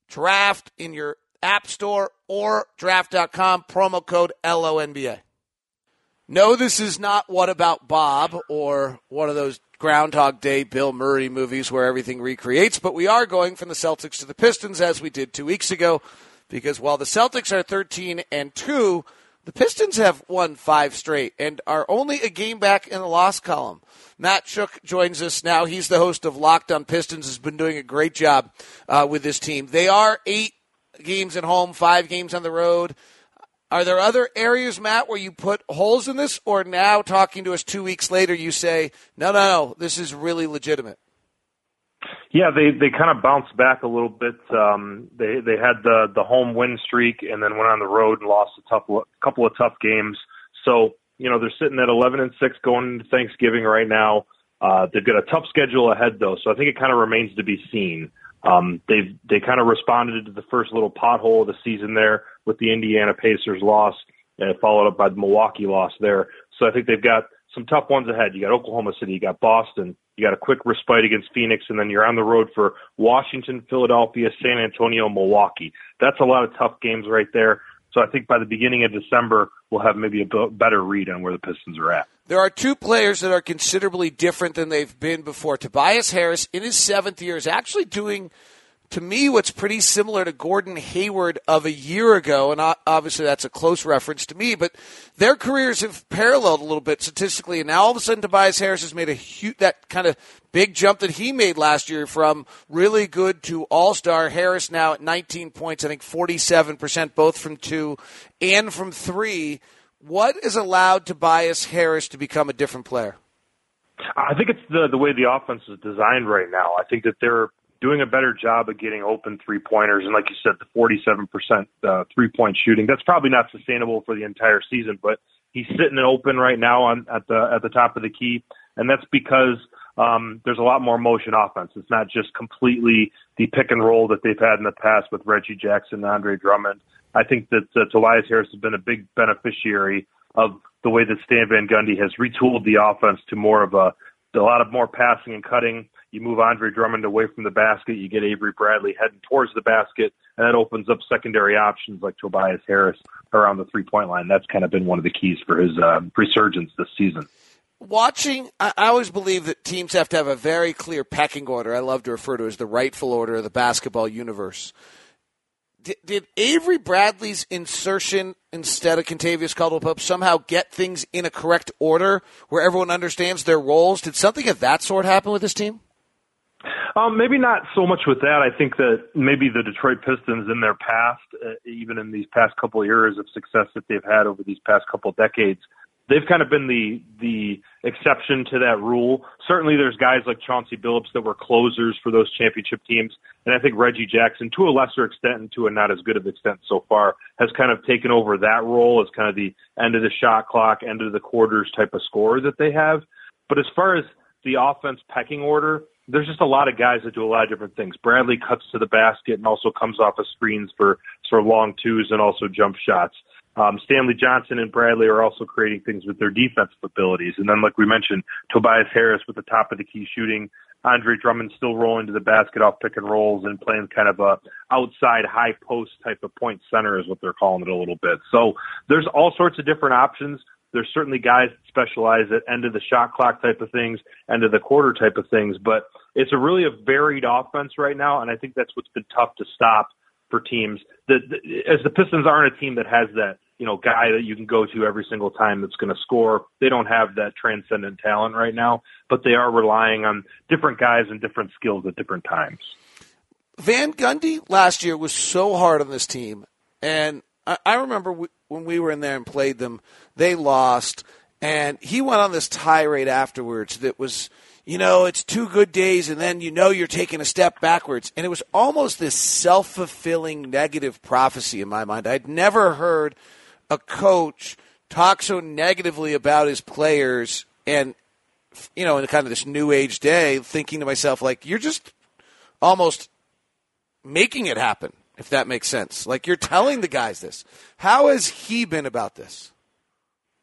Draft 0.08 0.72
in 0.76 0.92
your 0.92 1.16
App 1.42 1.66
Store 1.66 2.10
or 2.28 2.66
draft.com, 2.76 3.64
promo 3.68 4.04
code 4.04 4.32
LONBA. 4.44 5.20
No, 6.28 6.56
this 6.56 6.80
is 6.80 6.98
not 6.98 7.26
What 7.28 7.48
About 7.48 7.86
Bob 7.86 8.36
or 8.48 8.98
one 9.08 9.28
of 9.28 9.36
those 9.36 9.60
Groundhog 9.78 10.40
Day 10.40 10.64
Bill 10.64 10.92
Murray 10.92 11.28
movies 11.28 11.70
where 11.70 11.84
everything 11.84 12.20
recreates, 12.20 12.78
but 12.78 12.94
we 12.94 13.06
are 13.06 13.26
going 13.26 13.54
from 13.54 13.68
the 13.68 13.74
Celtics 13.74 14.18
to 14.18 14.26
the 14.26 14.34
Pistons 14.34 14.80
as 14.80 15.00
we 15.00 15.10
did 15.10 15.32
two 15.32 15.44
weeks 15.44 15.70
ago 15.70 16.02
because 16.48 16.80
while 16.80 16.96
the 16.96 17.04
Celtics 17.04 17.52
are 17.52 17.62
13 17.62 18.22
and 18.32 18.54
2, 18.54 19.04
the 19.44 19.52
Pistons 19.52 19.96
have 19.96 20.24
won 20.26 20.56
five 20.56 20.94
straight 20.94 21.32
and 21.38 21.60
are 21.66 21.86
only 21.88 22.20
a 22.20 22.28
game 22.28 22.58
back 22.58 22.88
in 22.88 22.98
the 22.98 23.06
loss 23.06 23.38
column. 23.38 23.80
Matt 24.18 24.46
Schoch 24.46 24.82
joins 24.82 25.22
us 25.22 25.44
now. 25.44 25.64
He's 25.64 25.86
the 25.86 25.98
host 25.98 26.24
of 26.24 26.36
Locked 26.36 26.72
on 26.72 26.84
Pistons, 26.84 27.26
has 27.26 27.38
been 27.38 27.56
doing 27.56 27.76
a 27.76 27.82
great 27.84 28.14
job 28.14 28.50
uh, 28.88 29.06
with 29.08 29.22
this 29.22 29.38
team. 29.38 29.66
They 29.66 29.86
are 29.86 30.18
eight 30.26 30.54
games 31.02 31.36
at 31.36 31.44
home, 31.44 31.72
five 31.72 32.08
games 32.08 32.34
on 32.34 32.42
the 32.42 32.50
road. 32.50 32.94
Are 33.70 33.84
there 33.84 33.98
other 33.98 34.28
areas, 34.36 34.80
Matt, 34.80 35.08
where 35.08 35.18
you 35.18 35.32
put 35.32 35.62
holes 35.68 36.06
in 36.06 36.16
this, 36.16 36.40
or 36.44 36.62
now 36.62 37.02
talking 37.02 37.44
to 37.44 37.52
us 37.52 37.64
two 37.64 37.82
weeks 37.82 38.10
later, 38.10 38.32
you 38.32 38.52
say, 38.52 38.92
no, 39.16 39.32
no, 39.32 39.38
no, 39.40 39.74
this 39.78 39.98
is 39.98 40.14
really 40.14 40.46
legitimate? 40.46 40.98
Yeah, 42.30 42.50
they 42.54 42.70
they 42.70 42.90
kind 42.90 43.16
of 43.16 43.22
bounced 43.22 43.56
back 43.56 43.82
a 43.82 43.88
little 43.88 44.08
bit. 44.08 44.36
Um, 44.50 45.08
they 45.16 45.40
they 45.44 45.56
had 45.56 45.82
the 45.82 46.06
the 46.14 46.22
home 46.22 46.54
win 46.54 46.78
streak 46.84 47.22
and 47.22 47.42
then 47.42 47.56
went 47.56 47.70
on 47.70 47.78
the 47.78 47.86
road 47.86 48.20
and 48.20 48.28
lost 48.28 48.52
a 48.58 48.68
tough 48.68 48.84
couple 49.22 49.46
of 49.46 49.56
tough 49.56 49.74
games. 49.80 50.18
So 50.64 50.94
you 51.18 51.30
know 51.30 51.40
they're 51.40 51.52
sitting 51.58 51.78
at 51.78 51.88
11 51.88 52.20
and 52.20 52.32
six 52.40 52.56
going 52.62 53.00
into 53.00 53.04
Thanksgiving 53.10 53.64
right 53.64 53.88
now. 53.88 54.26
Uh, 54.60 54.86
they've 54.92 55.04
got 55.04 55.16
a 55.16 55.22
tough 55.22 55.44
schedule 55.48 55.90
ahead 55.90 56.18
though, 56.20 56.36
so 56.42 56.50
I 56.50 56.54
think 56.54 56.68
it 56.68 56.78
kind 56.78 56.92
of 56.92 56.98
remains 56.98 57.34
to 57.36 57.42
be 57.42 57.58
seen. 57.72 58.10
Um, 58.46 58.80
they've 58.88 59.16
they 59.28 59.40
kind 59.40 59.60
of 59.60 59.66
responded 59.66 60.26
to 60.26 60.32
the 60.32 60.44
first 60.50 60.72
little 60.72 60.90
pothole 60.90 61.42
of 61.42 61.46
the 61.48 61.54
season 61.64 61.94
there 61.94 62.24
with 62.44 62.58
the 62.58 62.72
Indiana 62.72 63.12
Pacers 63.14 63.62
loss, 63.62 63.94
and 64.38 64.58
followed 64.60 64.88
up 64.88 64.96
by 64.96 65.08
the 65.08 65.16
Milwaukee 65.16 65.66
loss 65.66 65.92
there. 66.00 66.28
So 66.58 66.66
I 66.66 66.70
think 66.70 66.86
they've 66.86 67.02
got 67.02 67.24
some 67.54 67.66
tough 67.66 67.88
ones 67.90 68.08
ahead. 68.08 68.34
You 68.34 68.42
got 68.42 68.52
Oklahoma 68.52 68.92
City, 69.00 69.12
you 69.12 69.20
got 69.20 69.40
Boston, 69.40 69.96
you 70.16 70.24
got 70.24 70.34
a 70.34 70.36
quick 70.36 70.58
respite 70.64 71.04
against 71.04 71.28
Phoenix, 71.34 71.64
and 71.68 71.78
then 71.78 71.90
you're 71.90 72.04
on 72.04 72.16
the 72.16 72.22
road 72.22 72.48
for 72.54 72.74
Washington, 72.96 73.64
Philadelphia, 73.68 74.28
San 74.42 74.58
Antonio, 74.58 75.08
Milwaukee. 75.08 75.72
That's 76.00 76.20
a 76.20 76.24
lot 76.24 76.44
of 76.44 76.50
tough 76.56 76.80
games 76.80 77.06
right 77.08 77.28
there. 77.32 77.62
So 77.92 78.02
I 78.02 78.06
think 78.06 78.26
by 78.26 78.38
the 78.38 78.44
beginning 78.44 78.84
of 78.84 78.92
December, 78.92 79.48
we'll 79.70 79.82
have 79.82 79.96
maybe 79.96 80.22
a 80.22 80.48
better 80.48 80.82
read 80.82 81.08
on 81.08 81.22
where 81.22 81.32
the 81.32 81.38
Pistons 81.38 81.78
are 81.78 81.92
at. 81.92 82.06
There 82.28 82.40
are 82.40 82.50
two 82.50 82.74
players 82.74 83.20
that 83.20 83.32
are 83.32 83.40
considerably 83.40 84.10
different 84.10 84.54
than 84.54 84.68
they've 84.68 84.98
been 84.98 85.22
before. 85.22 85.56
Tobias 85.56 86.10
Harris, 86.10 86.48
in 86.52 86.62
his 86.62 86.76
seventh 86.76 87.22
year, 87.22 87.36
is 87.36 87.46
actually 87.46 87.84
doing– 87.84 88.30
to 88.90 89.00
me 89.00 89.28
what's 89.28 89.50
pretty 89.50 89.80
similar 89.80 90.24
to 90.24 90.32
Gordon 90.32 90.76
Hayward 90.76 91.38
of 91.48 91.66
a 91.66 91.72
year 91.72 92.14
ago, 92.14 92.52
and 92.52 92.60
obviously 92.86 93.24
that's 93.24 93.44
a 93.44 93.50
close 93.50 93.84
reference 93.84 94.26
to 94.26 94.34
me, 94.34 94.54
but 94.54 94.74
their 95.16 95.36
careers 95.36 95.80
have 95.80 96.08
paralleled 96.08 96.60
a 96.60 96.64
little 96.64 96.80
bit 96.80 97.02
statistically, 97.02 97.60
and 97.60 97.66
now 97.66 97.82
all 97.82 97.90
of 97.90 97.96
a 97.96 98.00
sudden 98.00 98.22
Tobias 98.22 98.58
Harris 98.58 98.82
has 98.82 98.94
made 98.94 99.08
a 99.08 99.14
huge, 99.14 99.58
that 99.58 99.88
kind 99.88 100.06
of 100.06 100.16
big 100.52 100.74
jump 100.74 101.00
that 101.00 101.12
he 101.12 101.32
made 101.32 101.58
last 101.58 101.90
year 101.90 102.06
from 102.06 102.46
really 102.68 103.06
good 103.06 103.42
to 103.44 103.64
all 103.64 103.94
star. 103.94 104.28
Harris 104.28 104.70
now 104.70 104.92
at 104.92 105.02
19 105.02 105.50
points, 105.50 105.84
I 105.84 105.88
think 105.88 106.02
47% 106.02 107.14
both 107.14 107.38
from 107.38 107.56
two 107.56 107.96
and 108.40 108.72
from 108.72 108.92
three. 108.92 109.60
What 110.00 110.36
has 110.42 110.56
allowed 110.56 111.06
Tobias 111.06 111.66
Harris 111.66 112.08
to 112.08 112.18
become 112.18 112.48
a 112.48 112.52
different 112.52 112.86
player? 112.86 113.16
I 114.16 114.34
think 114.34 114.50
it's 114.50 114.60
the 114.68 114.88
the 114.90 114.98
way 114.98 115.12
the 115.12 115.30
offense 115.30 115.62
is 115.68 115.78
designed 115.80 116.28
right 116.28 116.50
now. 116.50 116.74
I 116.78 116.84
think 116.84 117.04
that 117.04 117.14
they're 117.20 117.48
doing 117.80 118.00
a 118.00 118.06
better 118.06 118.34
job 118.34 118.68
of 118.68 118.78
getting 118.78 119.02
open 119.02 119.38
three 119.44 119.58
pointers. 119.58 120.04
And 120.04 120.12
like 120.12 120.24
you 120.30 120.36
said, 120.42 120.54
the 120.58 120.66
47% 120.78 121.66
uh, 121.84 122.04
three 122.14 122.28
point 122.34 122.56
shooting, 122.64 122.86
that's 122.86 123.02
probably 123.02 123.30
not 123.30 123.46
sustainable 123.50 124.02
for 124.04 124.14
the 124.14 124.24
entire 124.24 124.60
season, 124.68 124.98
but 125.02 125.18
he's 125.52 125.66
sitting 125.68 125.98
open 125.98 126.36
right 126.36 126.58
now 126.58 126.84
on 126.84 127.06
at 127.14 127.26
the, 127.28 127.50
at 127.54 127.62
the 127.62 127.68
top 127.68 127.96
of 127.96 128.02
the 128.02 128.10
key. 128.10 128.42
And 128.76 128.88
that's 128.88 129.04
because 129.12 129.58
um, 129.96 130.40
there's 130.44 130.58
a 130.58 130.62
lot 130.62 130.80
more 130.80 130.98
motion 130.98 131.32
offense. 131.34 131.72
It's 131.76 131.90
not 131.90 132.08
just 132.08 132.34
completely 132.34 133.12
the 133.36 133.46
pick 133.46 133.70
and 133.70 133.84
roll 133.84 134.08
that 134.08 134.22
they've 134.22 134.38
had 134.38 134.58
in 134.58 134.64
the 134.64 134.72
past 134.72 135.08
with 135.12 135.22
Reggie 135.24 135.56
Jackson 135.56 135.98
and 135.98 136.06
Andre 136.06 136.36
Drummond. 136.36 136.80
I 137.16 137.24
think 137.24 137.48
that 137.50 137.66
uh, 137.74 137.86
Tobias 137.90 138.26
Harris 138.28 138.48
has 138.52 138.60
been 138.60 138.74
a 138.74 138.78
big 138.78 139.06
beneficiary 139.16 140.06
of 140.34 140.60
the 140.84 140.90
way 140.90 141.04
that 141.04 141.16
Stan 141.24 141.48
Van 141.48 141.66
Gundy 141.66 141.98
has 142.00 142.12
retooled 142.20 142.64
the 142.64 142.76
offense 142.82 143.20
to 143.28 143.36
more 143.36 143.62
of 143.62 143.74
a 143.74 143.94
a 144.34 144.36
lot 144.36 144.60
of 144.60 144.70
more 144.70 144.86
passing 144.86 145.32
and 145.32 145.42
cutting. 145.42 145.88
You 146.10 146.20
move 146.20 146.40
Andre 146.40 146.70
Drummond 146.70 147.06
away 147.06 147.24
from 147.34 147.44
the 147.44 147.50
basket, 147.50 147.96
you 147.96 148.06
get 148.06 148.22
Avery 148.22 148.52
Bradley 148.54 148.94
heading 149.00 149.18
towards 149.26 149.50
the 149.54 149.62
basket, 149.62 150.12
and 150.36 150.46
that 150.46 150.54
opens 150.54 150.90
up 150.90 150.98
secondary 151.10 151.56
options 151.56 152.02
like 152.02 152.18
Tobias 152.18 152.60
Harris 152.68 152.98
around 153.32 153.56
the 153.56 153.64
three 153.64 153.82
point 153.82 154.10
line. 154.10 154.28
That's 154.28 154.44
kind 154.52 154.62
of 154.62 154.70
been 154.70 154.84
one 154.84 154.98
of 154.98 155.04
the 155.04 155.10
keys 155.10 155.38
for 155.46 155.58
his 155.58 155.78
uh, 155.78 156.00
resurgence 156.18 156.70
this 156.76 156.88
season 156.98 157.26
watching, 157.78 158.48
I 158.58 158.72
always 158.76 159.10
believe 159.10 159.46
that 159.46 159.64
teams 159.64 159.92
have 159.92 160.08
to 160.10 160.16
have 160.16 160.26
a 160.26 160.36
very 160.36 160.72
clear 160.72 161.04
pecking 161.04 161.46
order. 161.46 161.74
I 161.74 161.80
love 161.80 162.04
to 162.04 162.12
refer 162.12 162.36
to 162.38 162.44
it 162.44 162.48
as 162.48 162.56
the 162.56 162.66
rightful 162.66 163.12
order 163.12 163.36
of 163.36 163.44
the 163.44 163.50
basketball 163.50 164.08
universe. 164.08 164.72
Did, 165.86 165.96
did 166.04 166.26
Avery 166.36 166.78
Bradley's 166.78 167.46
insertion 167.48 168.34
instead 168.52 168.98
of 168.98 169.04
Kentavious 169.04 169.54
Caldwell 169.54 169.78
Pope 169.78 170.00
somehow 170.00 170.38
get 170.48 170.72
things 170.72 171.06
in 171.12 171.24
a 171.24 171.30
correct 171.30 171.70
order 171.78 172.22
where 172.48 172.66
everyone 172.66 172.90
understands 172.90 173.44
their 173.44 173.60
roles? 173.60 174.00
Did 174.00 174.16
something 174.16 174.48
of 174.48 174.58
that 174.58 174.82
sort 174.82 175.04
happen 175.04 175.30
with 175.30 175.42
this 175.42 175.54
team? 175.54 175.78
Um, 176.96 177.16
maybe 177.16 177.38
not 177.38 177.62
so 177.76 177.86
much 177.86 178.00
with 178.04 178.18
that. 178.22 178.42
I 178.42 178.56
think 178.58 178.78
that 178.78 179.10
maybe 179.14 179.48
the 179.48 179.62
Detroit 179.62 179.98
Pistons 179.98 180.50
in 180.50 180.60
their 180.60 180.74
past, 180.74 181.22
uh, 181.34 181.50
even 181.64 181.98
in 181.98 182.10
these 182.10 182.26
past 182.32 182.56
couple 182.56 182.80
of 182.80 182.86
years 182.86 183.16
of 183.16 183.26
success 183.32 183.68
that 183.76 183.84
they've 183.88 184.02
had 184.02 184.26
over 184.26 184.42
these 184.42 184.58
past 184.66 184.86
couple 184.90 185.10
of 185.10 185.16
decades, 185.16 185.60
they've 186.08 186.26
kind 186.28 186.42
of 186.42 186.50
been 186.50 186.66
the 186.66 187.02
the 187.20 187.60
exception 187.84 188.44
to 188.50 188.58
that 188.58 188.78
rule. 188.80 189.24
Certainly, 189.46 189.76
there's 189.76 189.96
guys 189.96 190.20
like 190.26 190.38
Chauncey 190.44 190.76
Billups 190.76 191.12
that 191.14 191.22
were 191.22 191.34
closers 191.34 191.98
for 192.02 192.12
those 192.12 192.30
championship 192.36 192.80
teams, 192.88 193.12
and 193.44 193.54
I 193.54 193.58
think 193.58 193.74
Reggie 193.76 194.06
Jackson, 194.06 194.50
to 194.56 194.68
a 194.68 194.70
lesser 194.70 195.04
extent 195.04 195.40
and 195.40 195.52
to 195.52 195.66
a 195.66 195.70
not 195.70 195.90
as 195.90 195.98
good 196.04 196.16
of 196.16 196.26
extent 196.26 196.60
so 196.68 196.84
far, 196.88 197.14
has 197.38 197.50
kind 197.56 197.70
of 197.70 197.84
taken 197.86 198.10
over 198.10 198.36
that 198.38 198.62
role 198.64 199.02
as 199.02 199.08
kind 199.14 199.28
of 199.28 199.34
the 199.34 199.54
end 199.82 199.94
of 199.94 200.02
the 200.02 200.10
shot 200.20 200.48
clock, 200.48 200.80
end 200.88 201.02
of 201.02 201.12
the 201.12 201.20
quarters 201.20 201.70
type 201.76 201.90
of 201.92 202.00
scorer 202.06 202.40
that 202.40 202.58
they 202.58 202.72
have. 202.72 203.02
But 203.48 203.58
as 203.58 203.66
far 203.74 203.96
as 203.96 204.04
the 204.44 204.54
offense 204.60 205.00
pecking 205.08 205.40
order, 205.40 205.84
there's 206.08 206.26
just 206.26 206.40
a 206.40 206.46
lot 206.46 206.68
of 206.68 206.78
guys 206.78 207.00
that 207.04 207.14
do 207.14 207.24
a 207.24 207.26
lot 207.26 207.44
of 207.44 207.48
different 207.50 207.74
things. 207.74 207.96
Bradley 208.02 208.38
cuts 208.38 208.62
to 208.72 208.78
the 208.78 208.86
basket 208.86 209.34
and 209.34 209.46
also 209.46 209.72
comes 209.72 209.98
off 209.98 210.14
of 210.18 210.26
screens 210.34 210.70
for 210.76 210.98
sort 211.28 211.40
of 211.40 211.46
long 211.46 211.74
twos 211.82 212.08
and 212.10 212.20
also 212.20 212.46
jump 212.46 212.76
shots. 212.76 213.14
Um, 213.56 213.80
Stanley 213.84 214.14
Johnson 214.14 214.58
and 214.58 214.70
Bradley 214.70 215.06
are 215.06 215.22
also 215.22 215.44
creating 215.44 215.80
things 215.80 216.04
with 216.06 216.18
their 216.18 216.30
defensive 216.30 216.76
abilities. 216.82 217.34
And 217.38 217.48
then, 217.48 217.62
like 217.62 217.78
we 217.78 217.86
mentioned, 217.86 218.22
Tobias 218.50 218.88
Harris 218.92 219.22
with 219.26 219.36
the 219.36 219.42
top 219.42 219.72
of 219.72 219.78
the 219.78 219.84
key 219.84 220.06
shooting. 220.14 220.50
Andre 220.84 221.16
Drummond 221.20 221.52
still 221.56 221.74
rolling 221.74 222.06
to 222.06 222.12
the 222.12 222.20
basket 222.20 222.62
off 222.62 222.78
pick 222.80 222.96
and 222.96 223.08
rolls 223.08 223.44
and 223.44 223.60
playing 223.60 223.88
kind 223.94 224.08
of 224.08 224.20
a 224.20 224.38
outside 224.70 225.24
high 225.24 225.54
post 225.66 225.90
type 226.04 226.20
of 226.22 226.34
point 226.36 226.60
center 226.70 227.00
is 227.00 227.08
what 227.08 227.18
they're 227.20 227.32
calling 227.32 227.62
it 227.62 227.68
a 227.68 227.74
little 227.74 227.96
bit. 228.00 228.18
So 228.30 228.52
there's 228.88 229.08
all 229.12 229.32
sorts 229.36 229.58
of 229.58 229.66
different 229.66 229.94
options. 229.94 230.40
There's 230.72 230.88
certainly 230.92 231.18
guys 231.18 231.48
that 231.50 231.66
specialize 231.68 232.26
at 232.30 232.42
end 232.52 232.64
of 232.64 232.72
the 232.72 232.80
shot 232.90 233.14
clock 233.14 233.40
type 233.40 233.60
of 233.60 233.70
things, 233.70 233.98
end 234.30 234.44
of 234.44 234.52
the 234.52 234.58
quarter 234.58 234.92
type 234.92 235.16
of 235.16 235.28
things, 235.30 235.56
but 235.58 235.84
it's 236.14 236.32
a 236.32 236.38
really 236.38 236.64
a 236.64 236.84
varied 236.84 237.24
offense 237.26 237.72
right 237.78 237.96
now, 237.96 238.20
and 238.20 238.30
I 238.30 238.36
think 238.36 238.54
that's 238.54 238.70
what's 238.74 238.88
been 238.94 239.06
tough 239.14 239.34
to 239.38 239.44
stop 239.54 239.88
for 240.30 240.40
teams. 240.40 240.80
That 241.08 241.20
as 241.66 241.80
the 241.82 241.90
Pistons 241.90 242.26
aren't 242.26 242.54
a 242.54 242.60
team 242.60 242.74
that 242.76 242.86
has 242.86 243.08
that 243.14 243.38
you 243.58 243.66
know, 243.66 243.76
guy 243.76 244.10
that 244.12 244.22
you 244.24 244.36
can 244.36 244.46
go 244.46 244.66
to 244.66 244.84
every 244.84 245.06
single 245.08 245.30
time 245.30 245.60
that's 245.60 245.76
going 245.76 245.94
to 245.94 246.00
score. 246.00 246.44
They 246.60 246.68
don't 246.68 246.86
have 246.86 247.14
that 247.16 247.34
transcendent 247.40 247.98
talent 247.98 248.34
right 248.34 248.54
now, 248.54 248.82
but 249.08 249.24
they 249.24 249.32
are 249.32 249.50
relying 249.50 250.04
on 250.04 250.24
different 250.48 250.78
guys 250.78 251.04
and 251.08 251.20
different 251.20 251.52
skills 251.54 251.86
at 251.86 251.96
different 251.96 252.24
times. 252.24 252.58
Van 253.58 253.92
Gundy 253.92 254.40
last 254.50 254.84
year 254.84 254.96
was 254.96 255.12
so 255.12 255.56
hard 255.56 255.80
on 255.80 255.88
this 255.88 256.06
team, 256.06 256.44
and 256.82 257.22
I, 257.46 257.56
I 257.64 257.74
remember 257.76 258.12
when 258.48 258.64
we 258.64 258.78
were 258.78 258.90
in 258.90 259.00
there 259.00 259.16
and 259.16 259.24
played 259.24 259.58
them, 259.58 259.80
they 260.14 260.34
lost, 260.34 261.04
and 261.40 261.78
he 261.80 262.02
went 262.02 262.20
on 262.20 262.32
this 262.32 262.48
tirade 262.48 263.08
afterwards 263.08 263.78
that 263.78 263.98
was 263.98 264.28
you 264.66 264.78
know, 264.78 265.04
it's 265.04 265.22
two 265.22 265.48
good 265.48 265.70
days 265.70 266.10
and 266.10 266.20
then 266.20 266.40
you 266.40 266.50
know 266.50 266.70
you're 266.70 266.88
taking 266.88 267.20
a 267.20 267.24
step 267.24 267.60
backwards. 267.60 268.12
And 268.16 268.26
it 268.26 268.28
was 268.28 268.42
almost 268.52 268.98
this 268.98 269.14
self 269.14 269.68
fulfilling 269.68 270.50
negative 270.50 271.00
prophecy 271.02 271.60
in 271.60 271.68
my 271.68 271.84
mind. 271.84 272.06
I'd 272.06 272.26
never 272.26 272.74
heard 272.74 273.14
a 273.70 273.78
coach 273.78 274.56
talk 274.88 275.22
so 275.22 275.40
negatively 275.40 276.14
about 276.14 276.46
his 276.46 276.60
players 276.60 277.44
and 277.66 277.94
you 278.74 278.84
know 278.84 278.98
in 278.98 279.06
kind 279.06 279.26
of 279.26 279.30
this 279.30 279.44
new 279.44 279.72
age 279.72 280.00
day 280.00 280.38
thinking 280.38 280.80
to 280.80 280.86
myself 280.86 281.20
like 281.20 281.44
you're 281.44 281.58
just 281.58 281.92
almost 282.62 283.10
making 284.04 284.46
it 284.46 284.56
happen 284.56 284.92
if 285.18 285.30
that 285.30 285.48
makes 285.48 285.68
sense. 285.68 286.06
Like 286.06 286.26
you're 286.26 286.36
telling 286.36 286.80
the 286.80 286.88
guys 286.88 287.20
this. 287.20 287.44
How 287.78 288.08
has 288.08 288.26
he 288.26 288.64
been 288.64 288.86
about 288.86 289.14
this? 289.14 289.52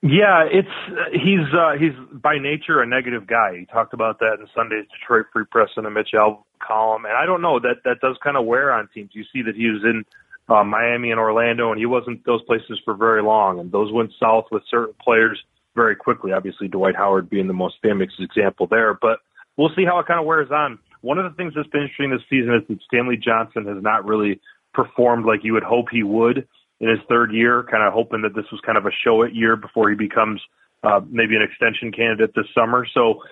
Yeah 0.02 0.44
it's 0.52 0.68
he's 1.14 1.54
uh 1.58 1.74
he's 1.80 1.94
by 2.12 2.38
nature 2.38 2.82
a 2.82 2.86
negative 2.86 3.26
guy. 3.26 3.58
He 3.60 3.66
talked 3.66 3.94
about 3.94 4.20
that 4.20 4.38
in 4.40 4.48
sunday's 4.54 4.86
detroit 5.00 5.28
free 5.32 5.46
press 5.50 5.70
in 5.78 5.86
a 5.86 5.92
mitch 5.92 6.10
albom 6.14 6.44
column 6.66 7.04
and 7.04 7.18
i 7.18 7.26
don't 7.26 7.42
know 7.42 7.60
that 7.60 7.84
that 7.84 8.00
does 8.00 8.16
kind 8.24 8.38
of 8.38 8.46
wear 8.46 8.72
on 8.72 8.88
teams. 8.94 9.12
You 9.14 9.24
see 9.34 9.42
that 9.42 9.56
he 9.56 9.68
was 9.68 9.84
in 9.84 10.06
uh, 10.49 10.63
Miami 10.63 11.12
and 11.12 11.19
Orlando, 11.19 11.71
and 11.71 11.79
he 11.79 11.86
wasn't 11.86 12.25
those 12.25 12.43
places 12.43 12.79
for 12.84 12.93
very 12.93 13.23
long. 13.23 13.60
And 13.60 13.71
those 13.71 13.91
went 13.91 14.12
south 14.19 14.45
with 14.51 14.63
certain 14.69 14.95
players 15.01 15.41
very 15.75 15.95
quickly. 15.95 16.32
Obviously, 16.32 16.67
Dwight 16.67 16.95
Howard 16.95 17.29
being 17.29 17.47
the 17.47 17.53
most 17.53 17.75
famous 17.82 18.10
example 18.19 18.67
there. 18.67 18.97
But 18.99 19.19
we'll 19.58 19.71
see 19.75 19.86
how 19.86 19.99
it 19.99 20.08
kind 20.08 20.19
of 20.19 20.25
wears 20.25 20.51
on. 20.51 20.79
One 21.01 21.17
of 21.17 21.29
the 21.29 21.36
things 21.36 21.53
that's 21.56 21.67
been 21.69 21.82
interesting 21.82 22.12
this 22.12 22.21
season 22.29 22.53
is 22.56 22.67
that 22.67 22.79
Stanley 22.84 23.17
Johnson 23.17 23.65
has 23.65 23.82
not 23.82 24.06
really 24.06 24.39
performed 24.73 25.25
like 25.25 25.41
you 25.43 25.53
would 25.53 25.63
hope 25.63 25.88
he 25.91 26.03
would 26.03 26.47
in 26.79 26.89
his 26.89 26.99
third 27.10 27.32
year. 27.32 27.63
Kind 27.69 27.84
of 27.84 27.93
hoping 27.93 28.21
that 28.23 28.36
this 28.36 28.49
was 28.51 28.62
kind 28.65 28.77
of 28.77 28.86
a 28.86 28.91
show 29.03 29.21
it 29.23 29.34
year 29.34 29.56
before 29.56 29.89
he 29.89 29.95
becomes 29.95 30.41
uh, 30.84 30.99
maybe 31.10 31.36
an 31.36 31.41
extension 31.41 31.91
candidate 31.91 32.36
this 32.36 32.45
summer. 32.53 32.86
So 32.93 33.23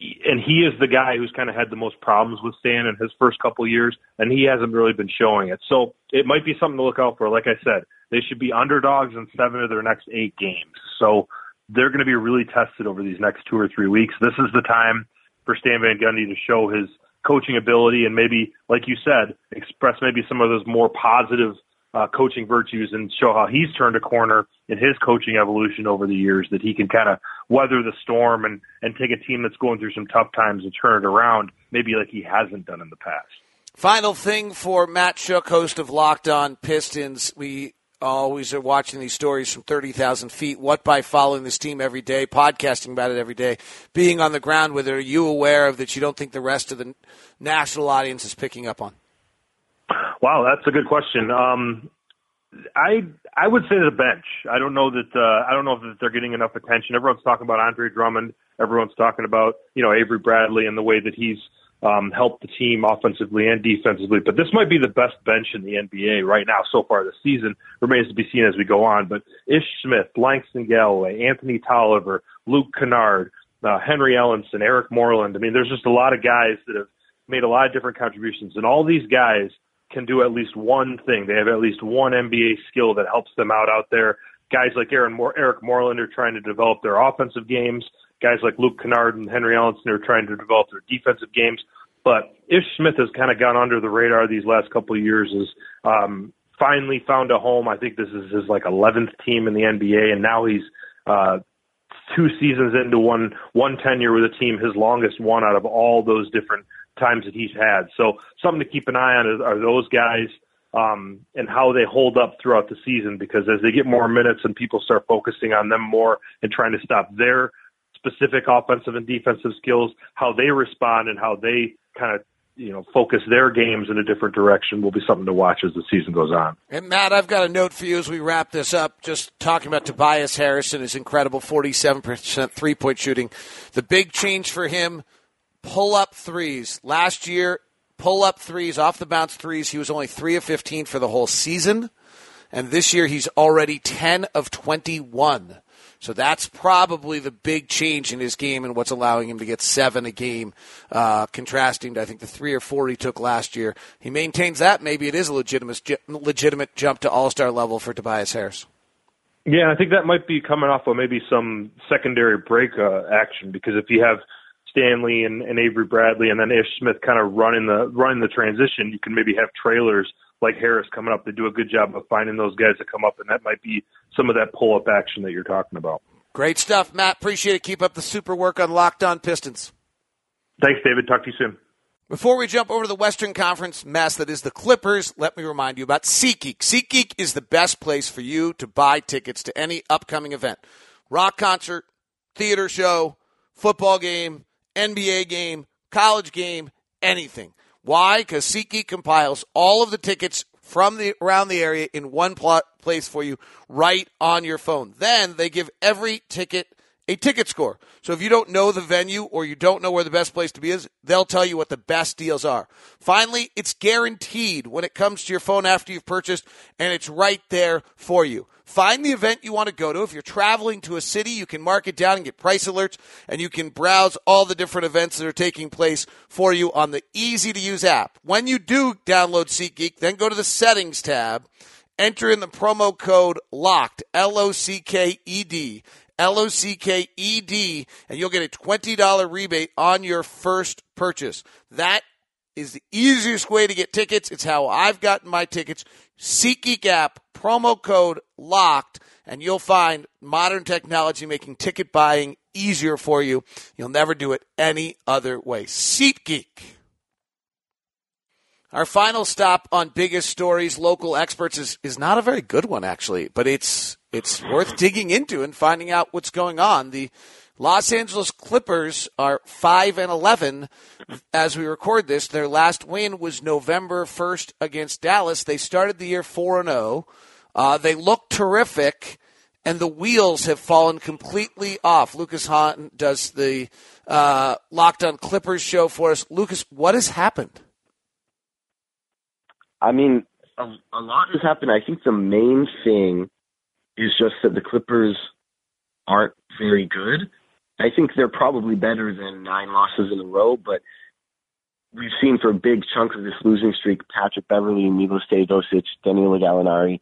and 0.00 0.40
he 0.40 0.64
is 0.64 0.72
the 0.80 0.86
guy 0.86 1.16
who's 1.16 1.32
kind 1.36 1.50
of 1.50 1.54
had 1.54 1.70
the 1.70 1.76
most 1.76 2.00
problems 2.00 2.40
with 2.42 2.54
Stan 2.58 2.86
in 2.86 2.96
his 3.00 3.12
first 3.18 3.38
couple 3.38 3.66
years, 3.66 3.96
and 4.18 4.32
he 4.32 4.44
hasn't 4.44 4.72
really 4.72 4.94
been 4.94 5.10
showing 5.10 5.48
it. 5.50 5.60
So 5.68 5.94
it 6.10 6.26
might 6.26 6.44
be 6.44 6.54
something 6.58 6.78
to 6.78 6.82
look 6.82 6.98
out 6.98 7.18
for. 7.18 7.28
Like 7.28 7.44
I 7.46 7.60
said, 7.62 7.84
they 8.10 8.20
should 8.26 8.38
be 8.38 8.52
underdogs 8.52 9.14
in 9.14 9.28
seven 9.36 9.62
of 9.62 9.68
their 9.68 9.82
next 9.82 10.08
eight 10.12 10.34
games. 10.38 10.72
So 10.98 11.28
they're 11.68 11.90
going 11.90 12.00
to 12.00 12.06
be 12.06 12.14
really 12.14 12.44
tested 12.44 12.86
over 12.86 13.02
these 13.02 13.20
next 13.20 13.42
two 13.48 13.58
or 13.58 13.68
three 13.68 13.88
weeks. 13.88 14.14
This 14.20 14.34
is 14.38 14.50
the 14.54 14.62
time 14.62 15.06
for 15.44 15.54
Stan 15.56 15.80
Van 15.82 15.98
Gundy 16.00 16.26
to 16.26 16.34
show 16.48 16.68
his 16.68 16.88
coaching 17.26 17.56
ability 17.56 18.04
and 18.06 18.14
maybe, 18.14 18.52
like 18.68 18.88
you 18.88 18.96
said, 19.04 19.36
express 19.52 19.96
maybe 20.00 20.22
some 20.28 20.40
of 20.40 20.48
those 20.48 20.66
more 20.66 20.88
positive 20.88 21.54
uh, 21.92 22.06
coaching 22.06 22.46
virtues 22.46 22.90
and 22.92 23.12
show 23.20 23.32
how 23.32 23.46
he's 23.50 23.74
turned 23.76 23.96
a 23.96 24.00
corner 24.00 24.46
in 24.68 24.78
his 24.78 24.96
coaching 25.04 25.36
evolution 25.36 25.86
over 25.86 26.06
the 26.06 26.14
years 26.14 26.46
that 26.50 26.62
he 26.62 26.74
can 26.74 26.88
kind 26.88 27.08
of 27.08 27.18
weather 27.48 27.82
the 27.82 27.92
storm 28.02 28.44
and, 28.44 28.60
and 28.82 28.94
take 28.94 29.10
a 29.10 29.22
team 29.24 29.42
that's 29.42 29.56
going 29.56 29.78
through 29.78 29.92
some 29.92 30.06
tough 30.06 30.28
times 30.34 30.62
and 30.62 30.72
turn 30.80 31.02
it 31.02 31.06
around, 31.06 31.50
maybe 31.72 31.92
like 31.98 32.08
he 32.08 32.22
hasn't 32.22 32.66
done 32.66 32.80
in 32.80 32.90
the 32.90 32.96
past. 32.96 33.26
Final 33.74 34.14
thing 34.14 34.52
for 34.52 34.86
Matt 34.86 35.16
Schoch, 35.16 35.48
host 35.48 35.78
of 35.78 35.90
Locked 35.90 36.28
On 36.28 36.56
Pistons. 36.56 37.32
We 37.36 37.74
always 38.02 38.54
are 38.54 38.60
watching 38.60 39.00
these 39.00 39.12
stories 39.12 39.52
from 39.52 39.62
30,000 39.62 40.30
feet. 40.30 40.60
What 40.60 40.84
by 40.84 41.02
following 41.02 41.44
this 41.44 41.58
team 41.58 41.80
every 41.80 42.02
day, 42.02 42.26
podcasting 42.26 42.92
about 42.92 43.10
it 43.10 43.18
every 43.18 43.34
day, 43.34 43.58
being 43.92 44.20
on 44.20 44.32
the 44.32 44.40
ground 44.40 44.74
with 44.74 44.88
it, 44.88 44.94
are 44.94 45.00
you 45.00 45.26
aware 45.26 45.66
of 45.66 45.76
that 45.78 45.96
you 45.96 46.00
don't 46.00 46.16
think 46.16 46.32
the 46.32 46.40
rest 46.40 46.72
of 46.72 46.78
the 46.78 46.94
national 47.38 47.88
audience 47.88 48.24
is 48.24 48.34
picking 48.34 48.66
up 48.66 48.80
on? 48.80 48.94
Wow, 50.20 50.44
that's 50.44 50.66
a 50.66 50.70
good 50.70 50.86
question. 50.86 51.30
Um, 51.30 51.90
I 52.76 53.02
I 53.36 53.46
would 53.46 53.62
say 53.64 53.76
the 53.76 53.90
bench. 53.90 54.24
I 54.50 54.58
don't 54.58 54.74
know 54.74 54.90
that 54.90 55.10
uh, 55.14 55.48
I 55.48 55.54
don't 55.54 55.64
know 55.64 55.80
if 55.82 55.98
they're 55.98 56.10
getting 56.10 56.32
enough 56.32 56.56
attention. 56.56 56.96
Everyone's 56.96 57.22
talking 57.22 57.46
about 57.46 57.60
Andre 57.60 57.88
Drummond. 57.88 58.34
Everyone's 58.60 58.94
talking 58.96 59.24
about 59.24 59.54
you 59.74 59.82
know 59.82 59.92
Avery 59.92 60.18
Bradley 60.18 60.66
and 60.66 60.76
the 60.76 60.82
way 60.82 61.00
that 61.00 61.14
he's 61.14 61.38
um, 61.82 62.10
helped 62.10 62.42
the 62.42 62.48
team 62.48 62.84
offensively 62.84 63.46
and 63.48 63.62
defensively. 63.62 64.18
But 64.24 64.36
this 64.36 64.48
might 64.52 64.68
be 64.68 64.78
the 64.78 64.88
best 64.88 65.14
bench 65.24 65.48
in 65.54 65.62
the 65.62 65.74
NBA 65.74 66.26
right 66.26 66.46
now 66.46 66.60
so 66.70 66.82
far 66.82 67.04
this 67.04 67.14
season. 67.22 67.54
Remains 67.80 68.08
to 68.08 68.14
be 68.14 68.28
seen 68.32 68.44
as 68.44 68.56
we 68.56 68.64
go 68.64 68.84
on. 68.84 69.08
But 69.08 69.22
Ish 69.46 69.64
Smith, 69.82 70.08
Langston 70.16 70.66
Galloway, 70.66 71.24
Anthony 71.24 71.58
Tolliver, 71.58 72.22
Luke 72.46 72.68
Kennard, 72.78 73.30
uh, 73.62 73.78
Henry 73.78 74.14
Ellenson, 74.14 74.60
Eric 74.60 74.90
Moreland. 74.90 75.36
I 75.36 75.38
mean, 75.38 75.52
there's 75.52 75.70
just 75.70 75.86
a 75.86 75.90
lot 75.90 76.12
of 76.12 76.22
guys 76.22 76.58
that 76.66 76.76
have 76.76 76.88
made 77.28 77.44
a 77.44 77.48
lot 77.48 77.66
of 77.66 77.72
different 77.72 77.96
contributions, 77.96 78.54
and 78.56 78.66
all 78.66 78.84
these 78.84 79.06
guys 79.06 79.50
can 79.90 80.04
do 80.04 80.22
at 80.22 80.32
least 80.32 80.56
one 80.56 80.98
thing. 81.06 81.26
They 81.26 81.34
have 81.34 81.48
at 81.48 81.60
least 81.60 81.82
one 81.82 82.12
NBA 82.12 82.54
skill 82.70 82.94
that 82.94 83.06
helps 83.10 83.30
them 83.36 83.50
out 83.50 83.68
out 83.68 83.86
there. 83.90 84.18
Guys 84.52 84.70
like 84.74 84.92
Aaron 84.92 85.12
Moore, 85.12 85.34
Eric 85.38 85.62
Moreland 85.62 86.00
are 86.00 86.08
trying 86.08 86.34
to 86.34 86.40
develop 86.40 86.78
their 86.82 87.00
offensive 87.00 87.48
games. 87.48 87.84
Guys 88.22 88.38
like 88.42 88.54
Luke 88.58 88.80
Kennard 88.82 89.16
and 89.16 89.30
Henry 89.30 89.54
Ellenson 89.54 89.86
are 89.88 89.98
trying 89.98 90.26
to 90.26 90.36
develop 90.36 90.68
their 90.70 90.82
defensive 90.88 91.32
games. 91.32 91.60
But 92.04 92.34
Ish 92.48 92.64
Smith 92.76 92.94
has 92.98 93.08
kind 93.16 93.30
of 93.30 93.38
gone 93.38 93.56
under 93.56 93.80
the 93.80 93.88
radar 93.88 94.26
these 94.26 94.44
last 94.44 94.70
couple 94.70 94.96
of 94.96 95.02
years. 95.02 95.30
Is 95.34 95.48
um, 95.84 96.32
finally 96.58 97.02
found 97.06 97.30
a 97.30 97.38
home. 97.38 97.68
I 97.68 97.76
think 97.76 97.96
this 97.96 98.08
is 98.08 98.32
his 98.32 98.48
like 98.48 98.64
11th 98.64 99.12
team 99.24 99.46
in 99.46 99.54
the 99.54 99.60
NBA, 99.60 100.12
and 100.12 100.22
now 100.22 100.46
he's 100.46 100.62
uh, 101.06 101.38
two 102.16 102.28
seasons 102.40 102.74
into 102.74 102.98
one 102.98 103.32
one 103.52 103.76
tenure 103.76 104.12
with 104.12 104.24
a 104.24 104.38
team, 104.38 104.58
his 104.58 104.74
longest 104.76 105.20
one 105.20 105.44
out 105.44 105.56
of 105.56 105.64
all 105.64 106.02
those 106.02 106.30
different 106.30 106.66
times 107.00 107.24
that 107.24 107.34
he's 107.34 107.50
had. 107.58 107.88
So 107.96 108.04
something 108.40 108.60
to 108.60 108.68
keep 108.68 108.86
an 108.86 108.94
eye 108.94 109.16
on 109.16 109.26
is, 109.26 109.40
are 109.40 109.58
those 109.58 109.88
guys 109.88 110.28
um, 110.72 111.26
and 111.34 111.48
how 111.48 111.72
they 111.72 111.84
hold 111.90 112.16
up 112.16 112.36
throughout 112.40 112.68
the 112.68 112.76
season. 112.84 113.18
Because 113.18 113.48
as 113.52 113.60
they 113.62 113.72
get 113.72 113.86
more 113.86 114.06
minutes 114.06 114.40
and 114.44 114.54
people 114.54 114.80
start 114.84 115.04
focusing 115.08 115.52
on 115.52 115.68
them 115.68 115.82
more 115.82 116.18
and 116.42 116.52
trying 116.52 116.72
to 116.72 116.78
stop 116.84 117.10
their 117.16 117.50
specific 117.96 118.44
offensive 118.46 118.94
and 118.94 119.06
defensive 119.06 119.52
skills, 119.56 119.90
how 120.14 120.32
they 120.32 120.50
respond 120.50 121.08
and 121.08 121.18
how 121.18 121.34
they 121.34 121.74
kind 121.98 122.14
of 122.14 122.22
you 122.56 122.72
know 122.72 122.84
focus 122.92 123.20
their 123.28 123.50
games 123.50 123.88
in 123.90 123.96
a 123.96 124.04
different 124.04 124.34
direction 124.34 124.82
will 124.82 124.90
be 124.90 125.00
something 125.06 125.24
to 125.24 125.32
watch 125.32 125.60
as 125.64 125.72
the 125.74 125.82
season 125.90 126.12
goes 126.12 126.30
on. 126.30 126.56
And 126.68 126.88
Matt, 126.88 127.12
I've 127.12 127.26
got 127.26 127.44
a 127.44 127.48
note 127.48 127.72
for 127.72 127.86
you 127.86 127.98
as 127.98 128.08
we 128.08 128.20
wrap 128.20 128.50
this 128.50 128.74
up. 128.74 129.00
Just 129.02 129.38
talking 129.40 129.68
about 129.68 129.86
Tobias 129.86 130.36
Harrison, 130.36 130.82
his 130.82 130.94
incredible 130.94 131.40
forty-seven 131.40 132.02
percent 132.02 132.52
three-point 132.52 132.98
shooting. 132.98 133.30
The 133.72 133.82
big 133.82 134.12
change 134.12 134.50
for 134.50 134.68
him: 134.68 135.04
pull-up 135.62 136.14
threes. 136.14 136.80
Last 136.82 137.26
year, 137.26 137.60
pull-up 137.98 138.38
threes, 138.38 138.78
off 138.78 138.98
the 138.98 139.06
bounce 139.06 139.34
threes. 139.34 139.70
He 139.70 139.78
was 139.78 139.90
only 139.90 140.06
three 140.06 140.36
of 140.36 140.44
fifteen 140.44 140.84
for 140.84 140.98
the 140.98 141.08
whole 141.08 141.26
season, 141.26 141.90
and 142.50 142.70
this 142.70 142.94
year 142.94 143.06
he's 143.06 143.28
already 143.36 143.78
ten 143.78 144.26
of 144.34 144.50
twenty-one. 144.50 145.58
So 146.02 146.14
that's 146.14 146.48
probably 146.48 147.18
the 147.18 147.30
big 147.30 147.68
change 147.68 148.10
in 148.10 148.20
his 148.20 148.34
game 148.34 148.64
and 148.64 148.74
what's 148.74 148.90
allowing 148.90 149.28
him 149.28 149.38
to 149.38 149.44
get 149.44 149.60
seven 149.60 150.06
a 150.06 150.10
game, 150.10 150.54
uh, 150.90 151.26
contrasting 151.26 151.92
to 151.94 152.00
I 152.00 152.06
think 152.06 152.20
the 152.20 152.26
three 152.26 152.54
or 152.54 152.60
four 152.60 152.88
he 152.88 152.96
took 152.96 153.20
last 153.20 153.54
year. 153.54 153.74
He 153.98 154.08
maintains 154.08 154.60
that. 154.60 154.82
Maybe 154.82 155.08
it 155.08 155.14
is 155.14 155.28
a 155.28 155.34
legitimate 155.34 155.82
legitimate 156.08 156.74
jump 156.74 157.00
to 157.00 157.10
All 157.10 157.28
Star 157.28 157.50
level 157.50 157.78
for 157.78 157.92
Tobias 157.92 158.32
Harris. 158.32 158.64
Yeah, 159.44 159.70
I 159.70 159.74
think 159.74 159.90
that 159.90 160.06
might 160.06 160.26
be 160.26 160.40
coming 160.40 160.70
off 160.70 160.86
of 160.86 160.96
maybe 160.96 161.20
some 161.28 161.70
secondary 161.88 162.38
break 162.38 162.70
uh, 162.78 163.02
action 163.12 163.50
because 163.52 163.74
if 163.76 163.86
you 163.88 164.02
have 164.02 164.18
Stanley 164.70 165.24
and, 165.24 165.42
and 165.42 165.58
Avery 165.58 165.84
Bradley 165.84 166.30
and 166.30 166.38
then 166.38 166.50
Ish 166.50 166.78
Smith 166.78 166.96
kind 167.04 167.20
of 167.20 167.34
running 167.34 167.66
the 167.66 167.88
running 167.88 168.20
the 168.20 168.28
transition, 168.28 168.90
you 168.92 168.98
can 168.98 169.14
maybe 169.14 169.34
have 169.38 169.48
trailers 169.60 170.12
like 170.42 170.56
Harris 170.56 170.86
coming 170.94 171.12
up. 171.12 171.24
They 171.24 171.32
do 171.32 171.46
a 171.46 171.50
good 171.50 171.70
job 171.70 171.94
of 171.94 172.06
finding 172.08 172.36
those 172.36 172.54
guys 172.56 172.74
that 172.78 172.90
come 172.90 173.04
up, 173.04 173.18
and 173.18 173.28
that 173.28 173.42
might 173.44 173.60
be 173.62 173.84
some 174.16 174.30
of 174.30 174.36
that 174.36 174.52
pull 174.52 174.76
up 174.76 174.84
action 174.88 175.22
that 175.24 175.32
you're 175.32 175.44
talking 175.44 175.76
about. 175.76 176.02
Great 176.32 176.58
stuff, 176.58 176.94
Matt. 176.94 177.16
Appreciate 177.16 177.56
it. 177.56 177.62
Keep 177.62 177.82
up 177.82 177.94
the 177.94 178.02
super 178.02 178.34
work 178.34 178.60
on 178.60 178.70
Locked 178.70 179.02
On 179.02 179.18
Pistons. 179.18 179.72
Thanks, 180.62 180.80
David. 180.84 181.06
Talk 181.08 181.24
to 181.24 181.30
you 181.30 181.36
soon. 181.36 181.56
Before 182.08 182.36
we 182.36 182.46
jump 182.48 182.70
over 182.70 182.82
to 182.84 182.88
the 182.88 182.96
Western 182.96 183.32
Conference 183.34 183.84
mess 183.84 184.16
that 184.16 184.28
is 184.28 184.42
the 184.42 184.50
Clippers, 184.50 185.14
let 185.16 185.36
me 185.36 185.44
remind 185.44 185.78
you 185.78 185.84
about 185.84 186.02
SeatGeek. 186.02 186.58
SeatGeek 186.58 187.14
is 187.18 187.34
the 187.34 187.40
best 187.40 187.78
place 187.78 188.08
for 188.08 188.20
you 188.20 188.52
to 188.54 188.66
buy 188.66 188.98
tickets 188.98 189.44
to 189.44 189.56
any 189.56 189.82
upcoming 189.88 190.32
event 190.32 190.58
rock 191.08 191.36
concert, 191.36 191.84
theater 192.34 192.68
show, 192.68 193.16
football 193.54 193.98
game, 193.98 194.44
NBA 194.74 195.28
game, 195.28 195.66
college 195.90 196.32
game, 196.32 196.70
anything. 197.02 197.52
Why? 197.82 198.18
Because 198.18 198.44
SeatGeek 198.44 198.86
compiles 198.86 199.44
all 199.54 199.82
of 199.82 199.90
the 199.90 199.98
tickets 199.98 200.44
from 200.60 200.96
the 200.96 201.14
around 201.20 201.48
the 201.48 201.62
area 201.62 201.88
in 201.92 202.12
one 202.12 202.34
plot 202.34 202.62
place 202.80 203.08
for 203.08 203.24
you 203.24 203.38
right 203.68 204.08
on 204.20 204.44
your 204.44 204.58
phone. 204.58 204.94
Then 204.98 205.34
they 205.36 205.50
give 205.50 205.70
every 205.82 206.22
ticket 206.28 206.68
a 207.10 207.16
ticket 207.16 207.48
score. 207.48 207.76
So 208.02 208.12
if 208.12 208.22
you 208.22 208.28
don't 208.28 208.50
know 208.50 208.70
the 208.70 208.80
venue 208.80 209.24
or 209.24 209.44
you 209.44 209.56
don't 209.56 209.82
know 209.82 209.90
where 209.90 210.04
the 210.04 210.10
best 210.10 210.32
place 210.32 210.52
to 210.52 210.60
be 210.60 210.70
is, 210.70 210.88
they'll 211.02 211.24
tell 211.24 211.44
you 211.44 211.56
what 211.56 211.68
the 211.68 211.76
best 211.76 212.16
deals 212.16 212.44
are. 212.44 212.68
Finally, 213.00 213.50
it's 213.56 213.74
guaranteed 213.74 214.68
when 214.68 214.84
it 214.84 214.94
comes 214.94 215.24
to 215.24 215.32
your 215.32 215.40
phone 215.40 215.66
after 215.66 215.92
you've 215.92 216.06
purchased 216.06 216.46
and 216.78 216.92
it's 216.92 217.08
right 217.08 217.42
there 217.48 217.82
for 217.96 218.24
you. 218.24 218.46
Find 218.64 219.04
the 219.04 219.10
event 219.10 219.40
you 219.42 219.52
want 219.52 219.68
to 219.68 219.74
go 219.74 219.92
to. 219.92 220.04
If 220.04 220.12
you're 220.12 220.22
traveling 220.22 220.80
to 220.82 220.94
a 220.94 221.00
city, 221.00 221.32
you 221.32 221.46
can 221.46 221.60
mark 221.60 221.88
it 221.88 221.96
down 221.96 222.14
and 222.14 222.24
get 222.24 222.36
price 222.36 222.68
alerts 222.68 222.96
and 223.26 223.40
you 223.40 223.48
can 223.48 223.70
browse 223.70 224.16
all 224.24 224.44
the 224.44 224.54
different 224.54 224.86
events 224.86 225.18
that 225.18 225.26
are 225.26 225.32
taking 225.32 225.68
place 225.68 226.06
for 226.28 226.52
you 226.52 226.72
on 226.72 226.92
the 226.92 227.02
easy 227.12 227.52
to 227.52 227.58
use 227.58 227.82
app. 227.82 228.18
When 228.22 228.46
you 228.46 228.60
do 228.60 228.94
download 229.04 229.46
SeatGeek, 229.46 229.96
then 229.96 230.14
go 230.14 230.28
to 230.28 230.36
the 230.36 230.44
settings 230.44 231.02
tab, 231.02 231.48
enter 231.98 232.30
in 232.30 232.40
the 232.40 232.48
promo 232.48 232.96
code 232.96 233.38
LOCKED, 233.52 234.02
L 234.14 234.38
O 234.38 234.52
C 234.52 234.80
K 234.80 235.18
E 235.26 235.44
D, 235.44 235.82
L 236.20 236.38
O 236.38 236.48
C 236.48 236.76
K 236.76 237.08
E 237.16 237.40
D, 237.40 237.86
and 238.08 238.18
you'll 238.18 238.28
get 238.28 238.42
a 238.42 238.58
$20 238.58 239.30
rebate 239.32 239.70
on 239.78 240.04
your 240.04 240.22
first 240.22 240.82
purchase. 240.94 241.42
That 241.70 242.02
is 242.54 242.74
the 242.74 242.82
easiest 242.92 243.48
way 243.50 243.66
to 243.66 243.74
get 243.74 243.94
tickets. 243.94 244.30
It's 244.30 244.44
how 244.44 244.68
I've 244.68 245.00
gotten 245.00 245.30
my 245.30 245.46
tickets. 245.46 245.82
SeatGeek 246.18 246.84
app, 246.84 247.20
promo 247.34 247.80
code 247.80 248.20
LOCKED, 248.38 248.98
and 249.24 249.42
you'll 249.42 249.58
find 249.58 250.06
modern 250.20 250.64
technology 250.64 251.24
making 251.24 251.56
ticket 251.56 251.90
buying 251.90 252.36
easier 252.52 252.98
for 252.98 253.22
you. 253.22 253.42
You'll 253.78 253.88
never 253.88 254.14
do 254.14 254.32
it 254.32 254.42
any 254.58 254.96
other 255.06 255.40
way. 255.40 255.64
SeatGeek. 255.64 256.74
Our 258.72 258.84
final 258.84 259.24
stop 259.24 259.68
on 259.72 259.88
biggest 259.88 260.28
stories, 260.28 260.78
local 260.78 261.16
experts 261.16 261.56
is, 261.56 261.78
is 261.82 261.98
not 261.98 262.18
a 262.18 262.22
very 262.22 262.42
good 262.42 262.66
one 262.66 262.84
actually, 262.84 263.28
but 263.28 263.46
it's 263.46 263.96
it's 264.12 264.42
worth 264.42 264.76
digging 264.76 265.10
into 265.10 265.42
and 265.42 265.54
finding 265.54 265.90
out 265.90 266.08
what's 266.10 266.30
going 266.30 266.58
on. 266.58 266.90
The 266.90 267.10
Los 267.58 267.92
Angeles 267.92 268.30
Clippers 268.30 269.08
are 269.18 269.40
5 269.44 269.98
and 269.98 270.10
11 270.10 270.68
as 271.32 271.56
we 271.56 271.66
record 271.66 272.08
this. 272.08 272.26
Their 272.26 272.48
last 272.48 272.86
win 272.86 273.18
was 273.18 273.42
November 273.42 274.04
1st 274.06 274.52
against 274.60 275.02
Dallas. 275.02 275.44
They 275.44 275.58
started 275.58 275.98
the 275.98 276.06
year 276.06 276.22
4 276.22 276.60
and 276.60 276.68
0. 276.68 277.06
Uh, 277.54 277.78
they 277.78 277.94
look 277.94 278.30
terrific 278.30 279.18
and 279.64 279.78
the 279.78 279.86
wheels 279.86 280.46
have 280.46 280.58
fallen 280.58 280.98
completely 280.98 281.78
off. 281.84 282.14
Lucas 282.14 282.46
Hahn 282.46 282.90
does 282.96 283.32
the 283.32 283.68
uh, 284.06 284.56
Locked 284.70 285.04
on 285.04 285.18
Clippers 285.18 285.60
show 285.62 285.88
for 285.88 286.12
us. 286.12 286.24
Lucas, 286.30 286.64
what 286.70 286.94
has 286.94 287.10
happened? 287.10 287.60
I 289.82 289.92
mean, 289.92 290.24
a, 290.58 290.64
a 290.92 291.00
lot 291.00 291.28
has 291.32 291.42
happened. 291.42 291.70
I 291.70 291.84
think 291.84 292.04
the 292.04 292.12
main 292.12 292.66
thing 292.84 293.28
is 294.00 294.12
just 294.18 294.34
that 294.42 294.54
the 294.54 294.60
Clippers 294.60 295.16
aren't 296.08 296.32
very 296.58 296.86
good. 296.86 297.30
I 297.78 297.88
think 297.94 298.12
they're 298.16 298.28
probably 298.28 298.74
better 298.74 299.14
than 299.14 299.42
nine 299.42 299.72
losses 299.72 300.10
in 300.12 300.18
a 300.18 300.24
row, 300.24 300.56
but 300.56 300.80
we've 301.94 302.10
seen 302.20 302.38
for 302.40 302.50
a 302.50 302.54
big 302.54 302.82
chunk 302.94 303.14
of 303.14 303.24
this 303.24 303.34
losing 303.44 303.74
streak 303.78 304.02
Patrick 304.08 304.48
Beverley, 304.48 304.88
Milos 304.88 305.22
Teodosic, 305.30 305.84
Danilo 306.04 306.38
Gallinari, 306.38 307.00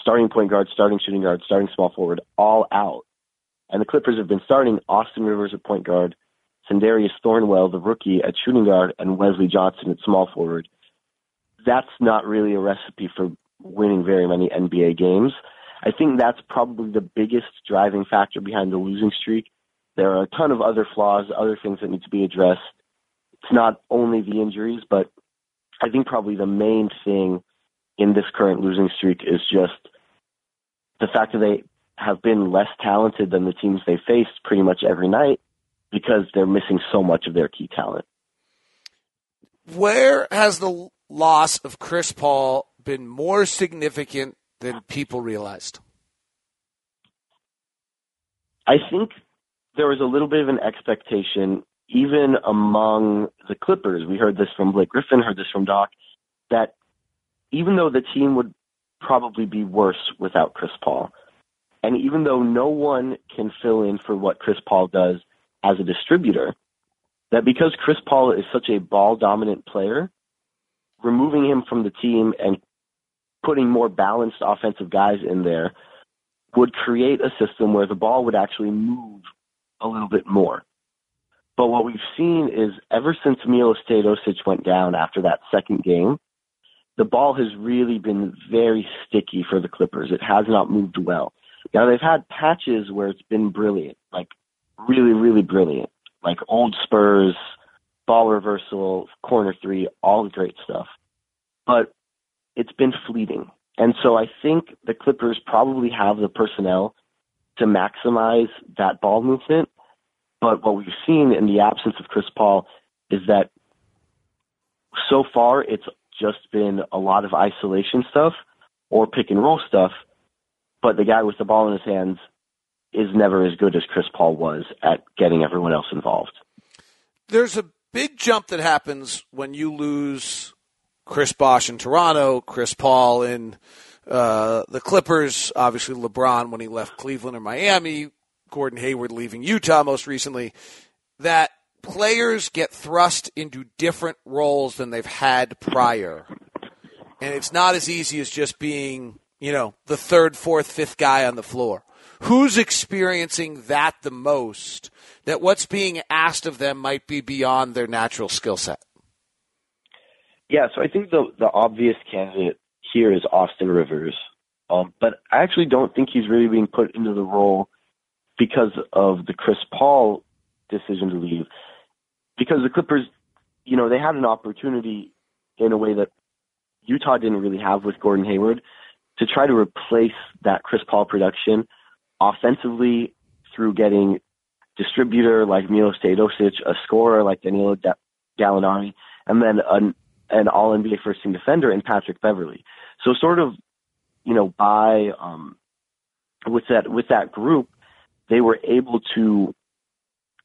starting 0.00 0.28
point 0.28 0.50
guard, 0.50 0.68
starting 0.72 0.98
shooting 1.04 1.22
guard, 1.22 1.42
starting 1.44 1.68
small 1.74 1.92
forward, 1.94 2.20
all 2.36 2.66
out. 2.72 3.02
And 3.70 3.80
the 3.80 3.86
Clippers 3.86 4.16
have 4.16 4.28
been 4.28 4.40
starting 4.44 4.80
Austin 4.88 5.24
Rivers 5.24 5.52
at 5.52 5.64
point 5.64 5.86
guard, 5.86 6.14
Sindarius 6.70 7.10
Thornwell, 7.24 7.70
the 7.70 7.78
rookie, 7.78 8.22
at 8.22 8.34
shooting 8.42 8.64
guard, 8.64 8.94
and 8.98 9.18
Wesley 9.18 9.48
Johnson 9.48 9.90
at 9.90 9.98
small 10.04 10.28
forward. 10.32 10.68
That's 11.66 11.88
not 12.00 12.24
really 12.24 12.54
a 12.54 12.58
recipe 12.58 13.10
for 13.14 13.30
winning 13.62 14.04
very 14.04 14.26
many 14.26 14.48
NBA 14.48 14.96
games. 14.96 15.32
I 15.82 15.90
think 15.92 16.18
that's 16.18 16.40
probably 16.48 16.90
the 16.90 17.00
biggest 17.00 17.46
driving 17.66 18.04
factor 18.04 18.40
behind 18.40 18.72
the 18.72 18.76
losing 18.76 19.12
streak. 19.20 19.46
There 19.96 20.12
are 20.12 20.22
a 20.22 20.26
ton 20.28 20.50
of 20.50 20.60
other 20.60 20.86
flaws, 20.94 21.26
other 21.36 21.58
things 21.60 21.78
that 21.80 21.90
need 21.90 22.02
to 22.02 22.10
be 22.10 22.24
addressed. 22.24 22.60
It's 23.34 23.52
not 23.52 23.80
only 23.90 24.20
the 24.20 24.40
injuries, 24.40 24.82
but 24.88 25.10
I 25.80 25.88
think 25.88 26.06
probably 26.06 26.36
the 26.36 26.46
main 26.46 26.90
thing 27.04 27.42
in 27.96 28.14
this 28.14 28.24
current 28.34 28.60
losing 28.60 28.90
streak 28.96 29.20
is 29.22 29.40
just 29.52 29.72
the 31.00 31.08
fact 31.12 31.32
that 31.32 31.38
they 31.38 31.64
have 31.96 32.22
been 32.22 32.52
less 32.52 32.68
talented 32.80 33.30
than 33.30 33.44
the 33.44 33.52
teams 33.52 33.80
they 33.86 34.00
faced 34.06 34.42
pretty 34.44 34.62
much 34.62 34.82
every 34.88 35.08
night 35.08 35.40
because 35.90 36.24
they're 36.32 36.46
missing 36.46 36.80
so 36.92 37.02
much 37.02 37.26
of 37.26 37.34
their 37.34 37.48
key 37.48 37.68
talent. 37.74 38.04
Where 39.74 40.28
has 40.30 40.58
the 40.60 40.88
loss 41.08 41.58
of 41.58 41.78
Chris 41.78 42.12
Paul 42.12 42.68
been 42.82 43.06
more 43.06 43.46
significant 43.46 44.37
than 44.60 44.80
people 44.88 45.20
realized? 45.20 45.80
I 48.66 48.76
think 48.90 49.10
there 49.76 49.88
was 49.88 50.00
a 50.00 50.04
little 50.04 50.28
bit 50.28 50.40
of 50.40 50.48
an 50.48 50.58
expectation, 50.60 51.62
even 51.88 52.36
among 52.46 53.28
the 53.48 53.54
Clippers. 53.54 54.06
We 54.06 54.18
heard 54.18 54.36
this 54.36 54.48
from 54.56 54.72
Blake 54.72 54.90
Griffin, 54.90 55.22
heard 55.22 55.36
this 55.36 55.46
from 55.52 55.64
Doc, 55.64 55.90
that 56.50 56.74
even 57.50 57.76
though 57.76 57.90
the 57.90 58.02
team 58.14 58.36
would 58.36 58.52
probably 59.00 59.46
be 59.46 59.64
worse 59.64 60.12
without 60.18 60.54
Chris 60.54 60.72
Paul, 60.82 61.10
and 61.82 61.96
even 61.96 62.24
though 62.24 62.42
no 62.42 62.68
one 62.68 63.16
can 63.34 63.52
fill 63.62 63.84
in 63.84 63.98
for 64.04 64.16
what 64.16 64.40
Chris 64.40 64.58
Paul 64.66 64.88
does 64.88 65.16
as 65.64 65.78
a 65.78 65.84
distributor, 65.84 66.54
that 67.30 67.44
because 67.44 67.74
Chris 67.78 67.98
Paul 68.06 68.32
is 68.32 68.44
such 68.52 68.68
a 68.68 68.78
ball 68.78 69.16
dominant 69.16 69.64
player, 69.66 70.10
removing 71.02 71.48
him 71.48 71.62
from 71.68 71.84
the 71.84 71.90
team 71.90 72.34
and 72.38 72.58
putting 73.44 73.68
more 73.68 73.88
balanced 73.88 74.38
offensive 74.40 74.90
guys 74.90 75.18
in 75.28 75.42
there 75.44 75.72
would 76.56 76.72
create 76.72 77.20
a 77.20 77.30
system 77.44 77.74
where 77.74 77.86
the 77.86 77.94
ball 77.94 78.24
would 78.24 78.34
actually 78.34 78.70
move 78.70 79.22
a 79.80 79.88
little 79.88 80.08
bit 80.08 80.26
more. 80.26 80.64
But 81.56 81.66
what 81.66 81.84
we've 81.84 81.96
seen 82.16 82.48
is 82.48 82.70
ever 82.90 83.16
since 83.24 83.38
Milos 83.46 83.78
Teodosic 83.88 84.46
went 84.46 84.64
down 84.64 84.94
after 84.94 85.22
that 85.22 85.40
second 85.50 85.82
game, 85.82 86.18
the 86.96 87.04
ball 87.04 87.34
has 87.34 87.48
really 87.56 87.98
been 87.98 88.34
very 88.50 88.86
sticky 89.06 89.44
for 89.48 89.60
the 89.60 89.68
Clippers. 89.68 90.10
It 90.12 90.22
has 90.22 90.46
not 90.48 90.70
moved 90.70 90.98
well. 90.98 91.32
Now 91.74 91.86
they've 91.88 92.00
had 92.00 92.28
patches 92.28 92.90
where 92.90 93.08
it's 93.08 93.22
been 93.22 93.50
brilliant, 93.50 93.98
like 94.12 94.28
really, 94.88 95.12
really 95.12 95.42
brilliant. 95.42 95.90
Like 96.22 96.38
old 96.48 96.76
Spurs, 96.82 97.34
ball 98.06 98.28
reversal, 98.28 99.08
corner 99.22 99.54
three, 99.60 99.88
all 100.02 100.24
the 100.24 100.30
great 100.30 100.54
stuff. 100.64 100.86
But 101.66 101.92
it's 102.58 102.72
been 102.72 102.92
fleeting. 103.06 103.48
And 103.78 103.94
so 104.02 104.18
I 104.18 104.26
think 104.42 104.74
the 104.84 104.92
Clippers 104.92 105.40
probably 105.46 105.90
have 105.96 106.16
the 106.18 106.28
personnel 106.28 106.96
to 107.58 107.64
maximize 107.64 108.48
that 108.76 109.00
ball 109.00 109.22
movement. 109.22 109.68
But 110.40 110.64
what 110.64 110.76
we've 110.76 110.86
seen 111.06 111.32
in 111.32 111.46
the 111.46 111.60
absence 111.60 111.94
of 112.00 112.06
Chris 112.06 112.26
Paul 112.36 112.66
is 113.10 113.20
that 113.28 113.50
so 115.08 115.22
far 115.32 115.62
it's 115.62 115.84
just 116.20 116.50
been 116.52 116.80
a 116.90 116.98
lot 116.98 117.24
of 117.24 117.32
isolation 117.32 118.04
stuff 118.10 118.32
or 118.90 119.06
pick 119.06 119.30
and 119.30 119.40
roll 119.40 119.60
stuff. 119.68 119.92
But 120.82 120.96
the 120.96 121.04
guy 121.04 121.22
with 121.22 121.38
the 121.38 121.44
ball 121.44 121.68
in 121.68 121.74
his 121.74 121.84
hands 121.84 122.18
is 122.92 123.08
never 123.14 123.46
as 123.46 123.54
good 123.54 123.76
as 123.76 123.82
Chris 123.92 124.06
Paul 124.12 124.34
was 124.34 124.64
at 124.82 125.04
getting 125.16 125.44
everyone 125.44 125.72
else 125.72 125.86
involved. 125.92 126.32
There's 127.28 127.56
a 127.56 127.66
big 127.92 128.16
jump 128.16 128.48
that 128.48 128.60
happens 128.60 129.24
when 129.30 129.54
you 129.54 129.72
lose 129.72 130.54
Chris 131.08 131.32
Bosh 131.32 131.70
in 131.70 131.78
Toronto, 131.78 132.42
Chris 132.42 132.74
Paul 132.74 133.22
in 133.22 133.56
uh, 134.06 134.62
the 134.68 134.80
Clippers, 134.80 135.50
obviously 135.56 135.94
LeBron 135.94 136.50
when 136.50 136.60
he 136.60 136.68
left 136.68 136.98
Cleveland 136.98 137.36
or 137.36 137.40
Miami, 137.40 138.10
Gordon 138.50 138.78
Hayward 138.78 139.10
leaving 139.10 139.42
Utah 139.42 139.82
most 139.82 140.06
recently, 140.06 140.52
that 141.18 141.50
players 141.82 142.50
get 142.50 142.70
thrust 142.70 143.30
into 143.34 143.64
different 143.78 144.18
roles 144.24 144.76
than 144.76 144.90
they've 144.90 145.04
had 145.04 145.58
prior. 145.60 146.26
And 147.20 147.34
it's 147.34 147.52
not 147.52 147.74
as 147.74 147.88
easy 147.88 148.20
as 148.20 148.30
just 148.30 148.58
being, 148.58 149.18
you 149.40 149.50
know, 149.50 149.74
the 149.86 149.96
third, 149.96 150.36
fourth, 150.36 150.70
fifth 150.70 150.98
guy 150.98 151.24
on 151.26 151.36
the 151.36 151.42
floor. 151.42 151.84
Who's 152.22 152.58
experiencing 152.58 153.62
that 153.62 153.96
the 154.02 154.10
most? 154.10 154.90
That 155.24 155.40
what's 155.40 155.66
being 155.66 156.02
asked 156.10 156.46
of 156.46 156.58
them 156.58 156.78
might 156.78 157.06
be 157.06 157.20
beyond 157.20 157.74
their 157.74 157.86
natural 157.86 158.28
skill 158.28 158.56
set? 158.56 158.80
Yeah, 160.48 160.68
so 160.74 160.82
I 160.82 160.88
think 160.88 161.10
the 161.10 161.26
the 161.38 161.50
obvious 161.52 161.96
candidate 162.10 162.58
here 162.92 163.12
is 163.12 163.22
Austin 163.30 163.68
Rivers. 163.68 164.14
Um, 164.70 164.92
but 165.00 165.20
I 165.32 165.42
actually 165.42 165.66
don't 165.66 165.94
think 165.94 166.10
he's 166.12 166.28
really 166.28 166.48
being 166.48 166.66
put 166.66 166.94
into 166.94 167.14
the 167.14 167.22
role 167.22 167.68
because 168.38 168.72
of 168.92 169.26
the 169.26 169.34
Chris 169.34 169.56
Paul 169.72 170.22
decision 170.68 171.10
to 171.10 171.16
leave. 171.16 171.46
Because 172.36 172.58
the 172.62 172.68
Clippers, 172.68 173.06
you 173.64 173.76
know, 173.76 173.88
they 173.88 173.98
had 173.98 174.14
an 174.14 174.24
opportunity 174.24 175.12
in 175.56 175.72
a 175.72 175.76
way 175.76 175.94
that 175.94 176.08
Utah 176.84 177.18
didn't 177.18 177.40
really 177.40 177.58
have 177.58 177.84
with 177.84 177.98
Gordon 178.00 178.24
Hayward 178.24 178.62
to 179.18 179.26
try 179.26 179.46
to 179.46 179.54
replace 179.54 180.12
that 180.44 180.62
Chris 180.62 180.82
Paul 180.86 181.04
production 181.04 181.66
offensively 182.20 183.14
through 183.54 183.74
getting 183.74 184.20
distributor 184.76 185.44
like 185.44 185.68
Milos 185.68 185.96
Teodosic, 186.02 186.52
a 186.64 186.74
scorer 186.84 187.24
like 187.24 187.42
Danilo 187.42 187.76
Gallinari, 188.38 188.94
and 189.26 189.42
then 189.42 189.60
an, 189.68 189.94
an 190.30 190.48
All 190.48 190.76
NBA 190.76 191.02
first 191.04 191.22
team 191.22 191.32
defender 191.32 191.70
in 191.70 191.82
Patrick 191.82 192.20
Beverley. 192.20 192.64
So 193.04 193.14
sort 193.18 193.38
of, 193.38 193.54
you 194.24 194.34
know, 194.34 194.52
by 194.58 195.10
um, 195.20 195.56
with 196.46 196.64
that 196.68 196.88
with 196.88 197.06
that 197.08 197.32
group, 197.32 197.68
they 198.28 198.40
were 198.40 198.58
able 198.64 199.00
to 199.14 199.54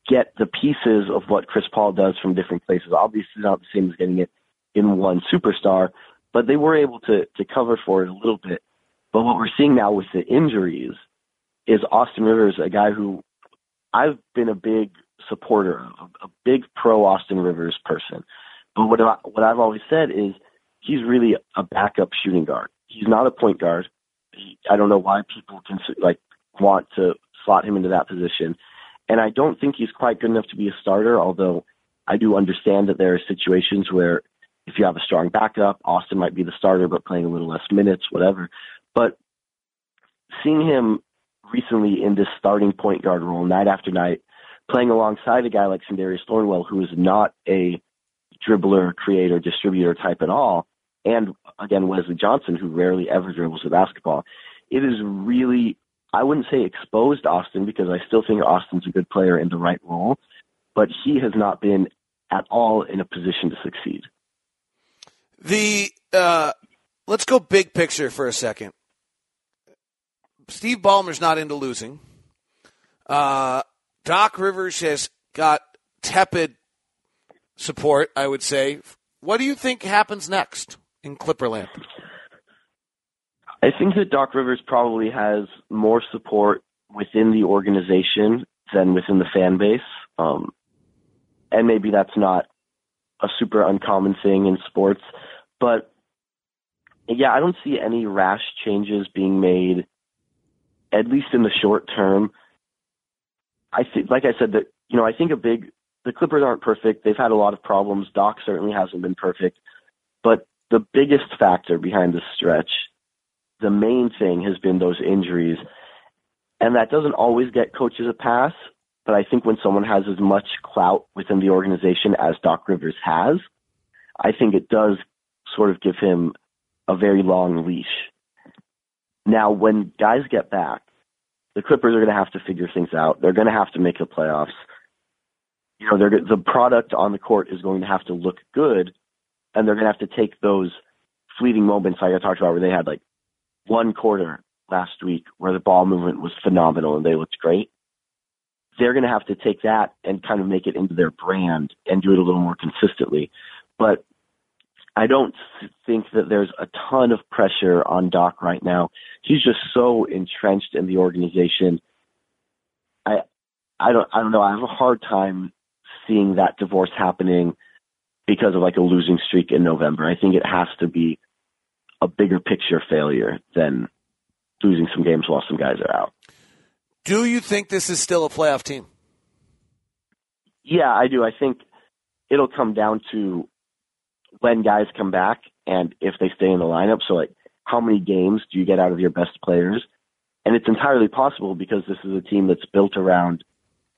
get 0.08 0.34
the 0.38 0.46
pieces 0.46 1.10
of 1.14 1.24
what 1.28 1.48
Chris 1.48 1.66
Paul 1.74 1.94
does 1.94 2.16
from 2.22 2.36
different 2.36 2.66
places. 2.66 2.90
Obviously, 2.96 3.42
not 3.42 3.60
the 3.60 3.66
same 3.74 3.90
as 3.90 3.96
getting 3.96 4.20
it 4.20 4.30
in 4.76 4.98
one 4.98 5.22
superstar, 5.32 5.90
but 6.34 6.48
they 6.48 6.56
were 6.56 6.76
able 6.76 7.00
to 7.02 7.26
to 7.38 7.46
cover 7.46 7.80
for 7.86 8.04
it 8.04 8.10
a 8.10 8.14
little 8.14 8.40
bit. 8.42 8.62
But 9.12 9.24
what 9.24 9.38
we're 9.38 9.48
seeing 9.58 9.76
now 9.76 9.92
with 9.92 10.08
the 10.14 10.22
injuries 10.22 10.94
is 11.68 11.82
Austin 11.92 12.24
Rivers, 12.24 12.60
a 12.64 12.70
guy 12.70 12.92
who 12.92 13.24
I've 13.94 14.18
been 14.34 14.50
a 14.50 14.56
big 14.56 14.92
supporter 15.30 15.88
of, 16.00 16.10
a 16.22 16.28
big 16.44 16.64
pro 16.76 17.06
Austin 17.06 17.40
Rivers 17.40 17.78
person. 17.86 18.24
But 18.76 18.88
what 18.88 19.02
I, 19.02 19.16
what 19.24 19.44
I've 19.44 19.60
always 19.60 19.82
said 19.90 20.10
is 20.12 20.34
he's 20.80 21.04
really 21.06 21.36
a 21.56 21.64
backup 21.64 22.10
shooting 22.24 22.46
guard. 22.46 22.70
He's 22.88 23.08
not 23.08 23.28
a 23.28 23.32
point 23.32 23.60
guard. 23.60 23.88
He, 24.34 24.58
I 24.70 24.76
don't 24.78 24.90
know 24.90 24.98
why 24.98 25.22
people 25.34 25.62
can 25.66 25.80
like 26.02 26.20
want 26.60 26.88
to 26.96 27.14
slot 27.46 27.66
him 27.66 27.78
into 27.78 27.90
that 27.90 28.08
position. 28.08 28.56
And 29.10 29.20
I 29.20 29.30
don't 29.30 29.60
think 29.60 29.76
he's 29.78 29.92
quite 29.92 30.20
good 30.20 30.32
enough 30.32 30.48
to 30.48 30.56
be 30.56 30.70
a 30.70 30.76
starter, 30.82 31.20
although 31.20 31.66
I 32.08 32.18
do 32.18 32.36
understand 32.36 32.90
that 32.90 32.98
there 32.98 33.14
are 33.14 33.22
situations 33.28 33.92
where 33.92 34.22
if 34.66 34.76
you 34.78 34.86
have 34.86 34.96
a 34.96 35.02
strong 35.06 35.30
backup, 35.30 35.82
Austin 35.84 36.18
might 36.18 36.36
be 36.36 36.44
the 36.44 36.54
starter 36.58 36.88
but 36.88 37.06
playing 37.06 37.26
a 37.26 37.30
little 37.30 37.50
less 37.50 37.62
minutes, 37.72 38.06
whatever. 38.12 38.50
But 38.96 39.18
seeing 40.44 40.66
him 40.66 41.02
recently 41.52 42.04
in 42.04 42.16
this 42.16 42.28
starting 42.40 42.72
point 42.72 43.04
guard 43.04 43.22
role 43.22 43.46
night 43.46 43.68
after 43.68 43.92
night, 43.92 44.22
playing 44.72 44.90
alongside 44.90 45.46
a 45.46 45.50
guy 45.50 45.66
like 45.66 45.82
Sindarius 45.90 46.26
Thornwell, 46.28 46.66
who 46.66 46.82
is 46.82 46.90
not 46.96 47.34
a 47.48 47.82
dribbler, 48.48 48.96
creator, 48.96 49.40
distributor 49.40 49.94
type 49.94 50.22
at 50.22 50.30
all, 50.30 50.66
and 51.06 51.34
again 51.60 51.88
Wesley 51.88 52.16
Johnson, 52.16 52.56
who 52.56 52.70
rarely 52.70 53.10
ever 53.10 53.34
dribbles 53.34 53.62
the 53.64 53.70
basketball. 53.70 54.24
It 54.70 54.84
is 54.84 54.96
really, 55.04 55.78
I 56.14 56.24
wouldn't 56.24 56.48
say 56.50 56.64
exposed 56.64 57.26
Austin 57.26 57.66
because 57.66 57.88
I 57.90 58.06
still 58.08 58.24
think 58.26 58.42
Austin's 58.42 58.88
a 58.88 58.92
good 58.92 59.10
player 59.10 59.38
in 59.38 59.50
the 59.50 59.58
right 59.58 59.80
role, 59.84 60.18
but 60.76 60.90
he 61.04 61.20
has 61.20 61.34
not 61.36 61.62
been 61.62 61.88
at 62.32 62.46
all 62.50 62.84
in 62.84 63.00
a 63.00 63.06
position 63.06 63.50
to 63.50 63.56
succeed. 63.64 64.02
The 65.40 65.92
uh, 66.14 66.54
let's 67.08 67.26
go 67.26 67.40
big 67.40 67.74
picture 67.74 68.10
for 68.10 68.28
a 68.28 68.34
second. 68.34 68.72
Steve 70.48 70.82
Ballmer's 70.82 71.22
not 71.22 71.38
into 71.38 71.56
losing. 71.56 72.00
Uh, 73.08 73.64
Doc 74.06 74.38
Rivers 74.38 74.80
has 74.82 75.10
got 75.34 75.62
tepid 76.02 76.56
support, 77.56 78.10
I 78.16 78.28
would 78.28 78.42
say. 78.42 78.82
What 79.22 79.38
do 79.38 79.44
you 79.44 79.56
think 79.56 79.84
happens 79.84 80.30
next? 80.30 80.78
in 81.04 81.18
Clipperland? 81.18 81.68
I 83.62 83.68
think 83.78 83.96
that 83.96 84.10
Doc 84.10 84.34
Rivers 84.34 84.62
probably 84.66 85.10
has 85.10 85.48
more 85.70 86.02
support 86.12 86.64
within 86.94 87.32
the 87.32 87.44
organization 87.44 88.46
than 88.74 88.94
within 88.94 89.20
the 89.20 89.26
fan 89.34 89.58
base. 89.58 89.82
Um, 90.18 90.54
and 91.52 91.68
maybe 91.68 91.92
that's 91.92 92.18
not 92.18 92.46
a 93.22 93.28
super 93.40 93.68
uncommon 93.68 94.16
thing 94.24 94.48
in 94.48 94.58
sports. 94.68 95.02
But 95.60 95.94
yeah, 97.08 97.32
I 97.32 97.40
don't 97.40 97.56
see 97.64 97.78
any 97.84 98.06
rash 98.06 98.42
changes 98.66 99.08
being 99.14 99.40
made, 99.40 99.86
at 100.92 101.08
least 101.08 101.28
in 101.34 101.44
the 101.44 101.52
short 101.62 101.90
term. 101.96 102.32
I 103.72 103.84
think, 103.92 104.10
like 104.10 104.24
I 104.26 104.38
said, 104.38 104.54
that 104.54 104.66
you 104.90 104.98
know, 104.98 105.06
I 105.06 105.14
think 105.14 105.32
a 105.32 105.38
big 105.38 105.72
the 106.06 106.12
Clippers 106.12 106.44
aren't 106.44 106.62
perfect. 106.62 107.04
They've 107.04 107.16
had 107.18 107.32
a 107.32 107.36
lot 107.36 107.54
of 107.54 107.64
problems. 107.64 108.08
Doc 108.14 108.38
certainly 108.46 108.74
hasn't 108.74 109.02
been 109.02 109.16
perfect, 109.16 109.58
but 110.24 110.48
the 110.72 110.86
biggest 110.94 111.38
factor 111.40 111.78
behind 111.78 112.14
the 112.14 112.22
stretch, 112.36 112.72
the 113.62 113.70
main 113.70 114.10
thing 114.18 114.44
has 114.44 114.58
been 114.58 114.80
those 114.80 115.00
injuries. 115.06 115.58
And 116.60 116.76
that 116.76 116.90
doesn't 116.90 117.14
always 117.14 117.52
get 117.52 117.76
coaches 117.76 118.06
a 118.10 118.14
pass, 118.14 118.54
but 119.06 119.16
I 119.16 119.24
think 119.24 119.46
when 119.46 119.58
someone 119.62 119.84
has 119.84 120.04
as 120.12 120.20
much 120.20 120.48
clout 120.64 121.06
within 121.16 121.40
the 121.40 121.50
organization 121.50 122.16
as 122.20 122.36
Doc 122.42 122.68
Rivers 122.68 122.96
has, 123.04 123.38
I 124.20 124.32
think 124.32 124.54
it 124.54 124.70
does 124.70 124.98
sort 125.56 125.70
of 125.70 125.82
give 125.82 125.96
him 126.00 126.34
a 126.88 126.96
very 126.96 127.24
long 127.24 127.66
leash. 127.66 127.86
Now, 129.26 129.52
when 129.52 129.92
guys 130.00 130.22
get 130.30 130.50
back, 130.50 130.82
the 131.56 131.62
Clippers 131.62 131.96
are 131.96 132.00
going 132.00 132.08
to 132.08 132.14
have 132.14 132.32
to 132.32 132.40
figure 132.46 132.70
things 132.74 132.94
out. 132.94 133.22
They're 133.22 133.34
going 133.34 133.48
to 133.48 133.54
have 133.54 133.72
to 133.74 133.80
make 133.80 134.00
the 134.00 134.06
playoffs. 134.06 134.54
You 135.92 135.98
know, 135.98 136.10
the 136.30 136.38
product 136.38 136.94
on 136.94 137.12
the 137.12 137.20
court 137.20 137.50
is 137.52 137.62
going 137.62 137.82
to 137.82 137.88
have 137.88 138.06
to 138.06 138.14
look 138.14 138.38
good 138.54 138.94
and 139.54 139.68
they're 139.68 139.76
going 139.76 139.86
to 139.86 139.92
have 139.92 140.10
to 140.10 140.16
take 140.16 140.40
those 140.42 140.72
fleeting 141.40 141.64
moments 141.64 142.00
like 142.02 142.14
I 142.14 142.20
talked 142.20 142.40
about 142.40 142.54
where 142.54 142.62
they 142.62 142.70
had 142.70 142.88
like 142.88 143.02
one 143.68 143.94
quarter 143.94 144.44
last 144.70 145.04
week 145.04 145.26
where 145.38 145.54
the 145.54 145.60
ball 145.60 145.86
movement 145.86 146.22
was 146.22 146.32
phenomenal 146.44 146.98
and 146.98 147.06
they 147.06 147.16
looked 147.16 147.38
great. 147.40 147.70
They're 148.80 148.94
going 148.94 149.04
to 149.04 149.10
have 149.10 149.26
to 149.28 149.36
take 149.36 149.62
that 149.64 149.94
and 150.04 150.24
kind 150.24 150.42
of 150.42 150.48
make 150.48 150.68
it 150.68 150.76
into 150.76 150.96
their 150.96 151.12
brand 151.12 151.76
and 151.86 152.02
do 152.02 152.12
it 152.12 152.18
a 152.18 152.24
little 152.24 152.42
more 152.42 152.56
consistently. 152.56 153.30
But 153.78 154.04
I 154.96 155.08
don't 155.08 155.36
think 155.86 156.06
that 156.14 156.30
there's 156.30 156.52
a 156.60 156.68
ton 156.90 157.12
of 157.12 157.20
pressure 157.30 157.86
on 157.86 158.10
Doc 158.10 158.42
right 158.42 158.64
now. 158.64 158.90
He's 159.24 159.44
just 159.44 159.60
so 159.74 160.06
entrenched 160.06 160.76
in 160.76 160.88
the 160.88 160.98
organization. 160.98 161.80
I 163.06 163.20
I 163.80 163.92
don't 163.92 164.08
I 164.14 164.22
don't 164.22 164.32
know. 164.32 164.42
I 164.42 164.52
have 164.52 164.64
a 164.64 164.68
hard 164.68 165.02
time 165.02 165.52
seeing 166.08 166.36
that 166.36 166.58
divorce 166.58 166.92
happening 166.98 167.56
because 168.28 168.56
of 168.56 168.62
like 168.62 168.78
a 168.78 168.82
losing 168.82 169.20
streak 169.28 169.52
in 169.52 169.64
November. 169.64 170.10
I 170.10 170.16
think 170.20 170.36
it 170.36 170.46
has 170.46 170.68
to 170.80 170.88
be 170.88 171.20
a 172.02 172.08
bigger 172.08 172.40
picture 172.40 172.82
failure 172.90 173.40
than 173.56 173.88
losing 174.62 174.88
some 174.94 175.04
games 175.04 175.26
while 175.28 175.44
some 175.48 175.58
guys 175.58 175.78
are 175.82 175.96
out. 175.96 176.14
Do 177.06 177.26
you 177.26 177.40
think 177.42 177.70
this 177.70 177.90
is 177.90 178.00
still 178.00 178.26
a 178.26 178.30
playoff 178.30 178.64
team? 178.64 178.86
Yeah, 180.64 180.92
I 180.94 181.08
do. 181.08 181.24
I 181.24 181.32
think 181.38 181.60
it'll 182.30 182.48
come 182.48 182.74
down 182.74 183.02
to 183.12 183.48
when 184.40 184.64
guys 184.64 184.86
come 184.98 185.12
back 185.12 185.42
and 185.68 185.94
if 186.00 186.16
they 186.20 186.32
stay 186.36 186.50
in 186.50 186.60
the 186.60 186.66
lineup. 186.66 187.00
So, 187.06 187.16
like, 187.16 187.32
how 187.66 187.82
many 187.82 188.00
games 188.00 188.42
do 188.52 188.60
you 188.60 188.66
get 188.66 188.80
out 188.80 188.92
of 188.92 189.00
your 189.00 189.10
best 189.10 189.42
players? 189.44 189.84
And 190.46 190.56
it's 190.56 190.68
entirely 190.68 191.08
possible 191.08 191.56
because 191.56 191.84
this 191.88 191.98
is 192.04 192.12
a 192.12 192.22
team 192.22 192.48
that's 192.48 192.66
built 192.72 192.98
around 192.98 193.44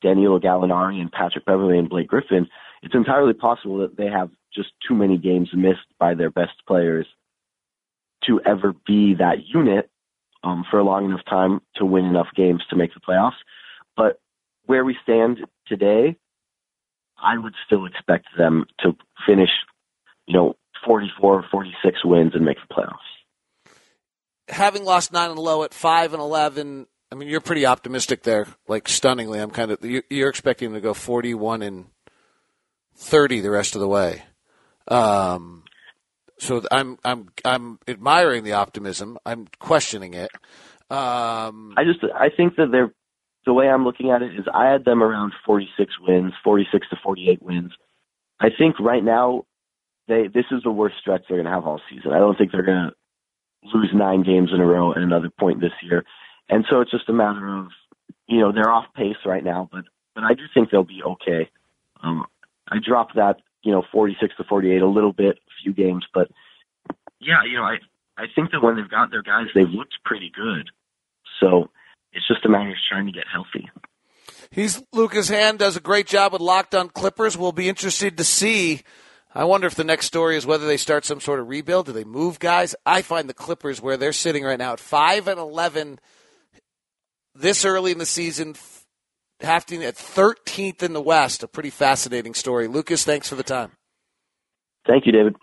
Danilo 0.06 0.40
Gallinari 0.40 1.02
and 1.02 1.12
Patrick 1.12 1.46
Beverley 1.46 1.80
and 1.80 1.90
Blake 1.90 2.08
Griffin, 2.08 2.48
it's 2.84 2.94
entirely 2.94 3.34
possible 3.34 3.80
that 3.80 3.98
they 3.98 4.06
have 4.06 4.30
just 4.54 4.70
too 4.88 4.94
many 4.94 5.18
games 5.18 5.50
missed 5.54 5.88
by 6.00 6.14
their 6.14 6.30
best 6.30 6.54
players 6.68 7.08
to 8.28 8.40
ever 8.46 8.74
be 8.86 9.16
that 9.16 9.38
unit 9.52 9.90
um, 10.44 10.64
for 10.70 10.78
a 10.78 10.84
long 10.84 11.06
enough 11.06 11.26
time 11.28 11.60
to 11.78 11.86
win 11.86 12.06
enough 12.06 12.28
games 12.36 12.62
to 12.70 12.76
make 12.76 12.94
the 12.94 13.00
playoffs. 13.00 13.40
But 13.98 14.20
where 14.68 14.86
we 14.86 14.96
stand 15.02 15.40
today, 15.68 16.18
I 17.18 17.40
would 17.40 17.54
still 17.66 17.88
expect 17.88 18.28
them 18.38 18.66
to 18.82 18.96
finish, 19.26 19.50
you 20.28 20.36
know, 20.36 20.56
44, 20.86 21.46
46 21.50 22.06
wins 22.06 22.34
and 22.36 22.46
make 22.46 22.58
the 22.58 22.74
playoffs. 22.74 23.74
Having 24.50 24.86
lost 24.86 25.12
nine 25.12 25.32
and 25.32 25.40
low 25.40 25.64
at 25.64 25.74
five 25.74 26.14
and 26.14 26.22
eleven, 26.22 26.86
I 27.12 27.16
mean, 27.16 27.30
you're 27.30 27.42
pretty 27.42 27.66
optimistic 27.66 28.24
there, 28.24 28.48
like 28.68 28.88
stunningly. 28.88 29.40
I'm 29.40 29.52
kind 29.52 29.72
of 29.72 29.80
you're 29.84 30.30
expecting 30.30 30.72
them 30.72 30.82
to 30.82 30.84
go 30.84 30.94
41 30.94 31.62
and 31.62 31.86
30 32.96 33.42
the 33.42 33.52
rest 33.52 33.76
of 33.76 33.82
the 33.82 33.88
way. 33.88 34.24
Um, 34.88 35.64
so 36.38 36.64
I'm 36.72 36.98
I'm 37.04 37.30
I'm 37.44 37.80
admiring 37.88 38.44
the 38.44 38.54
optimism. 38.54 39.18
I'm 39.26 39.48
questioning 39.60 40.14
it. 40.14 40.32
Um, 40.90 41.74
I 41.78 41.84
just 41.84 42.00
I 42.14 42.30
think 42.36 42.56
that 42.58 42.68
they're 42.72 42.94
the 43.46 43.54
way 43.54 43.70
I'm 43.70 43.84
looking 43.84 44.12
at 44.12 44.22
it 44.22 44.36
is 44.36 44.46
I 44.54 44.70
had 44.70 44.86
them 44.86 45.04
around 45.04 45.34
46 45.46 45.94
wins, 46.02 46.34
46 46.44 46.90
to 46.90 46.96
48 47.04 47.42
wins. 47.44 47.72
I 48.40 48.50
think 48.58 48.80
right 48.80 49.04
now 49.04 49.46
they 50.08 50.28
this 50.28 50.46
is 50.52 50.64
the 50.64 50.72
worst 50.72 50.96
stretch 51.00 51.24
they're 51.28 51.38
going 51.38 51.46
to 51.46 51.52
have 51.52 51.66
all 51.66 51.82
season. 51.90 52.12
I 52.12 52.20
don't 52.20 52.38
think 52.38 52.52
they're 52.52 52.64
going 52.64 52.90
to 52.90 53.78
lose 53.78 53.92
nine 53.94 54.24
games 54.24 54.50
in 54.54 54.60
a 54.60 54.66
row 54.66 54.92
at 54.92 54.98
another 54.98 55.30
point 55.40 55.62
this 55.62 55.72
year. 55.82 56.04
And 56.50 56.66
so 56.70 56.82
it's 56.82 56.92
just 56.92 57.10
a 57.10 57.14
matter 57.14 57.48
of 57.48 57.68
you 58.28 58.40
know 58.40 58.52
they're 58.52 58.70
off 58.70 58.86
pace 58.96 59.18
right 59.26 59.44
now, 59.44 59.70
but 59.72 59.86
but 60.14 60.24
I 60.24 60.34
do 60.34 60.44
think 60.54 60.70
they'll 60.70 60.84
be 60.84 61.02
okay. 61.04 61.50
Um, 62.04 62.26
I 62.70 62.78
dropped 62.86 63.16
that 63.16 63.38
you 63.64 63.72
know 63.72 63.84
46 63.92 64.36
to 64.38 64.44
48 64.44 64.82
a 64.82 64.88
little 64.88 65.14
bit, 65.14 65.38
a 65.38 65.52
few 65.64 65.74
games, 65.74 66.06
but 66.14 66.30
yeah, 67.20 67.44
you 67.50 67.58
know 67.58 67.64
I 67.64 67.78
I 68.18 68.26
think 68.34 68.52
that 68.52 68.62
when 68.62 68.76
they've 68.76 68.90
got 68.90 69.12
their 69.12 69.24
guys, 69.24 69.48
they've 69.54 69.70
looked 69.70 69.96
pretty 70.04 70.32
good. 70.34 70.70
So 71.40 71.70
it's 72.14 72.28
just 72.28 72.46
a 72.46 72.50
matter 72.50 72.70
of 72.70 72.76
trying 72.90 73.08
to 73.08 73.12
get 73.12 73.26
healthy. 73.32 73.70
He's 74.52 74.82
Lucas 74.94 75.30
Hahn 75.30 75.58
does 75.58 75.76
a 75.76 75.82
great 75.82 76.08
job 76.08 76.34
with 76.34 76.42
Locked 76.42 76.76
On 76.76 76.90
Clippers. 76.90 77.38
We'll 77.38 77.52
be 77.52 77.68
interested 77.68 78.18
to 78.18 78.24
see. 78.24 78.84
I 79.34 79.44
wonder 79.44 79.68
if 79.68 79.76
the 79.76 79.84
next 79.84 80.06
story 80.06 80.38
is 80.38 80.46
whether 80.46 80.66
they 80.66 80.78
start 80.78 81.04
some 81.04 81.20
sort 81.20 81.42
of 81.42 81.50
rebuild. 81.50 81.88
Do 81.88 81.92
they 81.92 82.06
move 82.06 82.40
guys? 82.40 82.74
I 82.86 83.02
find 83.02 83.28
the 83.28 83.34
Clippers 83.34 83.82
where 83.82 83.98
they're 83.98 84.14
sitting 84.14 84.46
right 84.46 84.58
now 84.58 84.74
at 84.74 84.80
five 84.80 85.28
and 85.28 85.40
eleven 85.40 86.00
this 87.36 87.66
early 87.66 87.92
in 87.92 87.98
the 87.98 88.06
season, 88.06 88.56
hafting 89.42 89.84
at 89.84 89.96
13th 89.96 90.82
in 90.82 90.94
the 90.94 91.02
West. 91.02 91.44
A 91.44 91.48
pretty 91.48 91.70
fascinating 91.70 92.34
story. 92.34 92.68
Lucas, 92.68 93.04
thanks 93.04 93.30
for 93.30 93.36
the 93.36 93.44
time. 93.44 93.72
Thank 94.88 95.06
you, 95.06 95.12
David. 95.12 95.36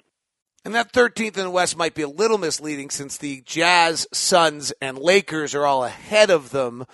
And 0.64 0.74
that 0.74 0.92
13th 0.92 1.36
in 1.36 1.44
the 1.44 1.50
West 1.50 1.76
might 1.76 1.94
be 1.94 2.02
a 2.02 2.08
little 2.08 2.38
misleading 2.38 2.90
since 2.90 3.16
the 3.16 3.42
Jazz, 3.42 4.06
Suns, 4.12 4.72
and 4.80 4.96
Lakers 4.96 5.54
are 5.54 5.66
all 5.66 5.84
ahead 5.84 6.30
of 6.30 6.50
them. 6.50 6.84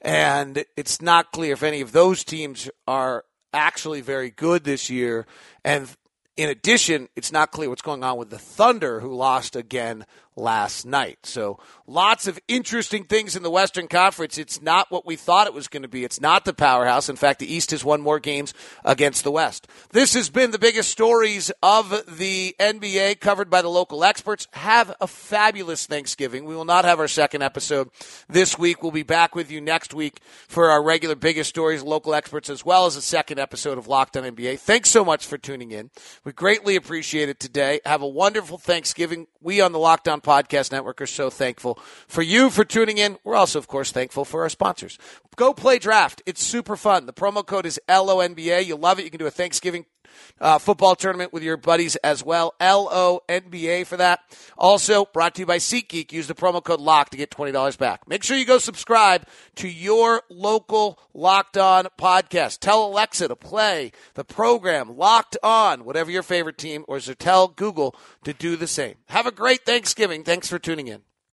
And 0.00 0.64
it's 0.76 1.02
not 1.02 1.32
clear 1.32 1.52
if 1.52 1.62
any 1.62 1.82
of 1.82 1.92
those 1.92 2.24
teams 2.24 2.70
are 2.86 3.24
actually 3.52 4.00
very 4.00 4.30
good 4.30 4.64
this 4.64 4.88
year. 4.88 5.26
And 5.64 5.94
in 6.38 6.48
addition, 6.48 7.08
it's 7.16 7.32
not 7.32 7.50
clear 7.50 7.68
what's 7.68 7.82
going 7.82 8.04
on 8.04 8.16
with 8.16 8.30
the 8.30 8.38
Thunder, 8.38 9.00
who 9.00 9.12
lost 9.12 9.56
again 9.56 10.06
last 10.38 10.86
night. 10.86 11.18
So 11.24 11.58
lots 11.86 12.26
of 12.26 12.38
interesting 12.48 13.04
things 13.04 13.36
in 13.36 13.42
the 13.42 13.50
Western 13.50 13.88
Conference. 13.88 14.38
It's 14.38 14.62
not 14.62 14.90
what 14.90 15.04
we 15.04 15.16
thought 15.16 15.46
it 15.46 15.54
was 15.54 15.68
going 15.68 15.82
to 15.82 15.88
be. 15.88 16.04
It's 16.04 16.20
not 16.20 16.44
the 16.44 16.54
powerhouse. 16.54 17.08
In 17.08 17.16
fact, 17.16 17.40
the 17.40 17.52
East 17.52 17.72
has 17.72 17.84
won 17.84 18.00
more 18.00 18.20
games 18.20 18.54
against 18.84 19.24
the 19.24 19.32
West. 19.32 19.66
This 19.90 20.14
has 20.14 20.30
been 20.30 20.52
the 20.52 20.58
biggest 20.58 20.90
stories 20.90 21.50
of 21.62 21.90
the 22.18 22.54
NBA 22.58 23.20
covered 23.20 23.50
by 23.50 23.62
the 23.62 23.68
local 23.68 24.04
experts. 24.04 24.46
Have 24.52 24.94
a 25.00 25.06
fabulous 25.06 25.86
Thanksgiving. 25.86 26.44
We 26.44 26.54
will 26.54 26.64
not 26.64 26.84
have 26.84 27.00
our 27.00 27.08
second 27.08 27.42
episode 27.42 27.90
this 28.28 28.58
week. 28.58 28.82
We'll 28.82 28.92
be 28.92 29.02
back 29.02 29.34
with 29.34 29.50
you 29.50 29.60
next 29.60 29.92
week 29.92 30.20
for 30.46 30.70
our 30.70 30.82
regular 30.82 31.16
biggest 31.16 31.50
stories, 31.50 31.82
local 31.82 32.14
experts, 32.14 32.48
as 32.48 32.64
well 32.64 32.86
as 32.86 32.96
a 32.96 33.02
second 33.02 33.38
episode 33.38 33.76
of 33.76 33.88
Locked 33.88 34.16
on 34.16 34.22
NBA. 34.22 34.60
Thanks 34.60 34.90
so 34.90 35.04
much 35.04 35.26
for 35.26 35.36
tuning 35.36 35.72
in. 35.72 35.90
We 36.28 36.34
greatly 36.34 36.76
appreciate 36.76 37.30
it 37.30 37.40
today. 37.40 37.80
Have 37.86 38.02
a 38.02 38.06
wonderful 38.06 38.58
Thanksgiving. 38.58 39.28
We 39.40 39.62
on 39.62 39.72
the 39.72 39.78
Locked 39.78 40.08
On 40.08 40.20
Podcast 40.20 40.70
Network 40.70 41.00
are 41.00 41.06
so 41.06 41.30
thankful 41.30 41.78
for 42.06 42.20
you 42.20 42.50
for 42.50 42.66
tuning 42.66 42.98
in. 42.98 43.16
We're 43.24 43.34
also, 43.34 43.58
of 43.58 43.66
course, 43.66 43.92
thankful 43.92 44.26
for 44.26 44.42
our 44.42 44.50
sponsors. 44.50 44.98
Go 45.36 45.54
play 45.54 45.78
draft. 45.78 46.20
It's 46.26 46.44
super 46.44 46.76
fun. 46.76 47.06
The 47.06 47.14
promo 47.14 47.46
code 47.46 47.64
is 47.64 47.80
LONBA. 47.88 48.66
You'll 48.66 48.76
love 48.76 48.98
it. 48.98 49.06
You 49.06 49.10
can 49.10 49.18
do 49.18 49.26
a 49.26 49.30
Thanksgiving 49.30 49.86
uh, 50.40 50.58
football 50.58 50.94
tournament 50.94 51.32
with 51.32 51.42
your 51.42 51.56
buddies 51.56 51.96
as 51.96 52.24
well. 52.24 52.54
L 52.60 52.88
O 52.90 53.20
N 53.28 53.44
B 53.50 53.68
A 53.68 53.84
for 53.84 53.96
that. 53.96 54.20
Also 54.56 55.04
brought 55.06 55.34
to 55.34 55.42
you 55.42 55.46
by 55.46 55.58
SeatGeek. 55.58 56.12
Use 56.12 56.26
the 56.26 56.34
promo 56.34 56.62
code 56.62 56.80
LOCK 56.80 57.10
to 57.10 57.16
get 57.16 57.30
$20 57.30 57.78
back. 57.78 58.08
Make 58.08 58.22
sure 58.22 58.36
you 58.36 58.44
go 58.44 58.58
subscribe 58.58 59.26
to 59.56 59.68
your 59.68 60.22
local 60.28 60.98
Locked 61.14 61.56
On 61.56 61.86
podcast. 61.98 62.58
Tell 62.60 62.86
Alexa 62.86 63.28
to 63.28 63.36
play 63.36 63.92
the 64.14 64.24
program 64.24 64.96
Locked 64.96 65.36
On, 65.42 65.84
whatever 65.84 66.10
your 66.10 66.22
favorite 66.22 66.58
team, 66.58 66.84
or 66.86 67.00
tell 67.00 67.48
Google 67.48 67.94
to 68.24 68.32
do 68.32 68.56
the 68.56 68.66
same. 68.66 68.94
Have 69.06 69.26
a 69.26 69.32
great 69.32 69.64
Thanksgiving. 69.64 70.24
Thanks 70.24 70.48
for 70.48 70.58
tuning 70.58 70.88
in. 70.88 71.02